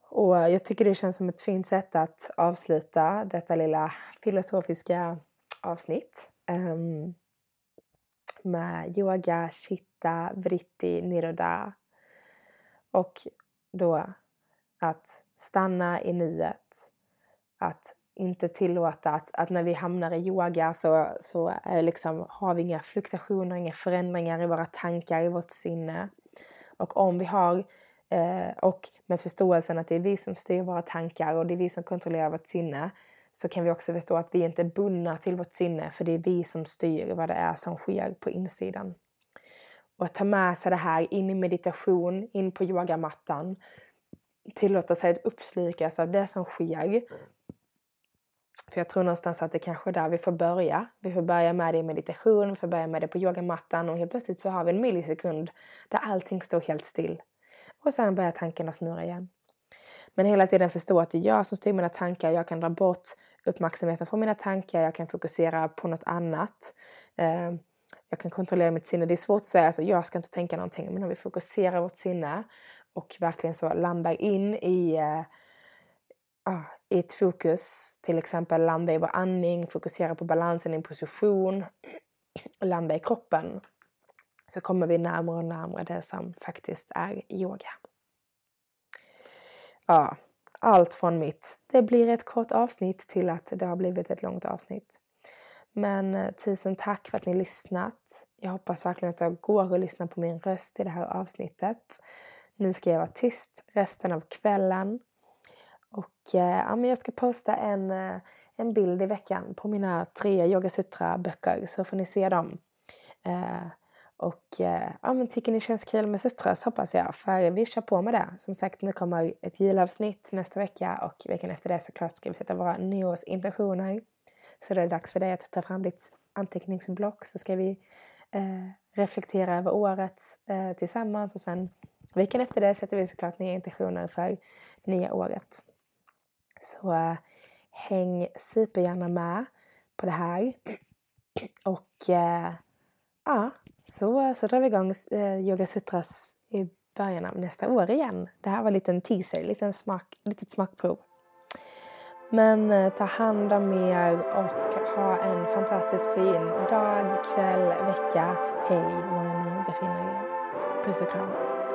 Och 0.02 0.38
eh, 0.38 0.48
jag 0.48 0.66
tycker 0.66 0.86
det 0.86 0.96
känns 0.96 1.18
som 1.18 1.30
ett 1.30 1.42
fint 1.42 1.68
sätt 1.68 1.96
att 1.96 2.32
avsluta 2.38 3.26
detta 3.26 3.56
lilla 3.56 3.94
filosofiska 4.22 5.18
avsnitt 5.62 6.32
um, 6.52 7.16
med 8.44 8.98
yoga, 8.98 9.50
chitta, 9.52 10.32
vritti, 10.36 11.02
niroda. 11.02 11.74
Och 12.92 13.14
då 13.72 14.14
att 14.80 15.24
stanna 15.38 16.02
i 16.02 16.14
nuet. 16.14 16.92
Att 17.58 17.96
inte 18.18 18.48
tillåta 18.48 19.12
att, 19.12 19.30
att 19.34 19.50
när 19.50 19.64
vi 19.64 19.74
hamnar 19.74 20.12
i 20.12 20.28
yoga 20.28 20.74
så, 20.74 21.08
så 21.20 21.54
är 21.64 21.82
liksom, 21.82 22.26
har 22.30 22.56
vi 22.56 22.62
inga 22.62 22.80
fluktuationer, 22.80 23.56
inga 23.56 23.72
förändringar 23.72 24.42
i 24.42 24.46
våra 24.46 24.66
tankar, 24.66 25.24
i 25.24 25.28
vårt 25.28 25.52
sinne. 25.52 26.10
Och 26.78 26.98
om 26.98 27.18
vi 27.18 27.26
har 27.26 27.64
eh, 28.10 28.58
och 28.62 28.90
med 29.06 29.20
förståelsen 29.20 29.78
att 29.78 29.88
det 29.88 29.96
är 29.96 30.00
vi 30.00 30.18
som 30.18 30.36
styr 30.36 30.62
våra 30.62 30.82
tankar 30.82 31.36
och 31.36 31.46
det 31.46 31.54
är 31.54 31.58
vi 31.58 31.70
som 31.70 31.84
kontrollerar 31.84 32.30
vårt 32.30 32.48
sinne 32.48 32.92
så 33.32 33.50
kan 33.50 33.64
vi 33.64 33.72
också 33.72 33.94
förstå 33.94 34.16
att 34.16 34.36
vi 34.36 34.40
inte 34.44 34.62
är 34.62 34.72
bundna 34.76 35.18
till 35.18 35.36
vårt 35.36 35.54
sinne 35.54 35.92
för 35.92 36.06
det 36.06 36.12
är 36.12 36.18
vi 36.18 36.44
som 36.44 36.66
styr 36.66 37.14
vad 37.14 37.30
det 37.30 37.34
är 37.34 37.56
som 37.56 37.78
sker 37.78 38.16
på 38.20 38.30
insidan. 38.30 38.94
Och 39.98 40.06
att 40.06 40.14
ta 40.14 40.24
med 40.24 40.58
sig 40.58 40.70
det 40.70 40.76
här 40.76 41.14
in 41.14 41.30
i 41.30 41.36
meditation, 41.36 42.30
in 42.34 42.52
på 42.52 42.64
yogamattan. 42.64 43.56
Tillåta 44.56 44.96
sig 44.96 45.12
att 45.12 45.26
uppslukas 45.26 46.00
av 46.00 46.12
det 46.12 46.28
som 46.28 46.46
sker. 46.46 47.02
För 48.72 48.80
jag 48.80 48.90
tror 48.90 49.04
någonstans 49.04 49.42
att 49.42 49.52
det 49.52 49.60
kanske 49.60 49.90
är 49.90 49.94
där 49.94 50.10
vi 50.10 50.18
får 50.18 50.32
börja. 50.32 50.88
Vi 51.00 51.14
får 51.14 51.22
börja 51.22 51.54
med 51.54 51.74
det 51.74 51.78
i 51.78 51.84
meditation, 51.84 52.50
vi 52.50 52.56
får 52.56 52.68
börja 52.68 52.88
med 52.88 53.02
det 53.02 53.08
på 53.08 53.18
yogamattan 53.18 53.90
och 53.90 53.98
helt 53.98 54.12
plötsligt 54.12 54.40
så 54.40 54.50
har 54.50 54.64
vi 54.64 54.70
en 54.70 54.82
millisekund 54.82 55.50
där 55.90 56.00
allting 56.04 56.42
står 56.42 56.62
helt 56.62 56.86
still. 56.86 57.22
Och 57.86 57.94
sen 57.94 58.16
börjar 58.16 58.32
tankarna 58.32 58.72
snurra 58.72 59.04
igen. 59.04 59.30
Men 60.16 60.26
hela 60.26 60.48
tiden 60.48 60.70
förstå 60.70 61.00
att 61.00 61.10
det 61.10 61.18
är 61.18 61.22
jag 61.22 61.46
som 61.46 61.58
styr 61.58 61.74
mina 61.74 61.90
tankar. 61.90 62.32
Jag 62.32 62.48
kan 62.48 62.60
dra 62.60 62.70
bort 62.70 63.08
uppmärksamheten 63.46 64.08
från 64.08 64.20
mina 64.20 64.36
tankar. 64.36 64.82
Jag 64.82 64.96
kan 64.96 65.08
fokusera 65.08 65.68
på 65.68 65.88
något 65.88 66.04
annat. 66.06 66.74
Ehm, 67.16 67.60
jag 68.10 68.20
kan 68.20 68.32
kontrollera 68.32 68.72
mitt 68.72 68.86
sinne. 68.86 69.06
Det 69.06 69.14
är 69.14 69.18
svårt 69.18 69.42
att 69.42 69.48
säga 69.48 69.66
alltså, 69.66 69.82
jag 69.82 70.06
ska 70.06 70.20
inte 70.20 70.30
tänka 70.30 70.56
någonting. 70.56 70.94
Men 70.94 71.04
om 71.04 71.10
vi 71.10 71.16
fokuserar 71.16 71.82
vårt 71.82 71.98
sinne 71.98 72.44
och 72.94 73.16
verkligen 73.20 73.54
så 73.54 73.74
landar 73.74 74.22
in 74.22 74.56
i, 74.56 74.96
eh, 74.96 75.22
ah, 76.44 76.64
i 76.90 77.00
ett 77.00 77.14
fokus. 77.14 77.98
Till 78.02 78.18
exempel 78.18 78.66
landa 78.66 78.94
i 78.94 78.98
vår 78.98 79.10
andning, 79.14 79.68
fokusera 79.68 80.16
på 80.16 80.26
balansen 80.26 80.74
i 80.74 80.76
en 80.76 80.84
position. 80.84 81.66
Och 82.60 82.68
landa 82.68 82.96
i 82.96 83.00
kroppen. 83.00 83.62
Så 84.48 84.62
kommer 84.62 84.88
vi 84.88 84.98
närmare 84.98 85.38
och 85.38 85.46
närmare 85.46 85.84
det 85.84 86.02
som 86.02 86.34
faktiskt 86.42 86.92
är 86.96 87.22
yoga. 87.30 87.70
ja, 89.88 90.16
allt 90.60 90.94
från 90.94 91.20
mitt. 91.20 91.60
Det 91.68 91.82
blir 91.82 92.10
ett 92.10 92.26
kort 92.26 92.52
avsnitt 92.52 93.00
till 93.00 93.30
att 93.30 93.54
det 93.56 93.66
har 93.66 93.76
blivit 93.76 94.12
ett 94.12 94.22
långt 94.22 94.46
avsnitt. 94.46 95.00
Men 95.72 96.16
eh, 96.16 96.32
tusen 96.32 96.76
tack 96.76 97.08
för 97.08 97.18
att 97.18 97.26
ni 97.26 97.34
lyssnat. 97.34 98.26
Jag 98.42 98.52
hoppas 98.52 98.86
verkligen 98.86 99.10
att 99.10 99.18
det 99.18 99.36
går 99.42 99.74
att 99.74 99.80
lyssna 99.80 100.08
på 100.08 100.20
min 100.20 100.40
röst 100.40 100.80
i 100.80 100.84
det 100.84 100.90
här 100.90 101.06
avsnittet. 101.06 102.00
Nu 102.56 102.74
ska 102.74 102.90
jag 102.90 102.98
vara 102.98 103.12
tyst 103.12 103.64
resten 103.74 104.12
av 104.12 104.22
kvällen. 104.22 105.00
Och 105.98 106.36
eh, 106.36 106.64
ja, 106.68 106.76
men 106.76 106.90
jag 106.90 106.98
ska 106.98 107.12
posta 107.12 107.56
en, 107.56 107.92
eh, 107.92 108.16
en 108.56 108.74
bild 108.74 109.02
i 109.02 109.06
veckan 109.06 109.54
på 109.56 109.68
mina 109.68 110.06
tre 110.06 110.46
Yoga 110.46 110.70
Sutra-böcker 110.70 111.66
så 111.66 111.84
får 111.84 111.98
ni 111.98 112.06
se 112.06 112.30
dem. 112.30 112.58
Eh, 113.26 113.68
och 114.18 114.62
eh, 114.62 114.90
ja, 115.02 115.14
men 115.14 115.28
tycker 115.28 115.52
ni 115.52 115.60
känns 115.60 115.84
kul 115.84 116.08
med 116.08 116.22
sutras 116.22 116.66
hoppas 116.66 116.94
jag, 116.94 117.16
för 117.16 117.52
vi 117.52 117.66
kör 117.66 117.82
på 117.82 118.02
med 118.02 118.14
det. 118.14 118.28
Som 118.38 118.54
sagt, 118.54 118.82
nu 118.82 118.92
kommer 118.92 119.34
ett 119.42 119.60
julavsnitt 119.60 120.32
nästa 120.32 120.60
vecka 120.60 121.00
och 121.04 121.30
veckan 121.32 121.52
efter 121.52 121.70
det 121.70 121.80
såklart 121.80 122.16
ska 122.16 122.30
vi 122.30 122.36
sätta 122.36 122.56
våra 122.56 122.78
nyårsintentioner. 122.78 124.02
Så 124.68 124.74
då 124.74 124.80
är 124.80 124.84
det 124.84 124.96
dags 124.96 125.14
för 125.14 125.20
dig 125.20 125.32
att 125.32 125.52
ta 125.52 125.62
fram 125.62 125.84
ditt 125.84 126.12
anteckningsblock 126.34 127.26
så 127.26 127.40
ska 127.40 127.56
vi 127.56 127.70
eh, 128.32 128.70
reflektera 128.96 129.58
över 129.58 129.74
året 129.74 130.22
eh, 130.50 130.74
tillsammans 130.74 131.36
och 131.36 131.42
sen 131.42 131.70
veckan 132.14 132.42
efter 132.42 132.62
det 132.62 132.76
sätter 132.76 132.98
vi 132.98 133.08
såklart 133.08 133.40
nya 133.40 133.54
intentioner 133.54 134.08
för 134.08 134.38
nya 134.86 135.14
året. 135.14 135.64
Så 136.62 136.92
eh, 136.94 137.16
häng 137.72 138.28
supergärna 138.40 139.08
med 139.08 139.46
på 139.98 140.06
det 140.06 140.12
här. 140.12 140.54
Och 141.64 142.10
eh, 142.10 142.52
ja, 143.26 143.50
så, 143.88 144.34
så 144.34 144.48
drar 144.48 144.60
vi 144.60 144.68
igång 144.68 144.94
eh, 145.12 145.40
Yoga 145.40 145.66
Sutras 145.66 146.36
i 146.50 146.70
början 146.98 147.26
av 147.26 147.40
nästa 147.40 147.70
år 147.70 147.90
igen. 147.92 148.30
Det 148.42 148.50
här 148.50 148.62
var 148.62 148.68
en 148.68 148.74
liten 148.74 149.02
teaser, 149.02 149.44
liten 149.44 149.74
smak, 149.74 150.20
litet 150.24 150.50
smakprov. 150.50 151.00
Men 152.30 152.72
eh, 152.72 152.94
ta 152.94 153.04
hand 153.04 153.54
om 153.54 153.74
er 153.74 154.20
och 154.20 154.96
ha 154.96 155.18
en 155.18 155.46
fantastiskt 155.46 156.14
fin 156.14 156.46
dag, 156.70 157.24
kväll, 157.36 157.68
vecka, 157.68 158.38
helg, 158.68 158.96
var 159.12 159.24
ni 159.24 159.64
befinner 159.66 160.00
er. 160.00 160.84
Puss 160.84 161.02
och 161.02 161.10
kram. 161.10 161.67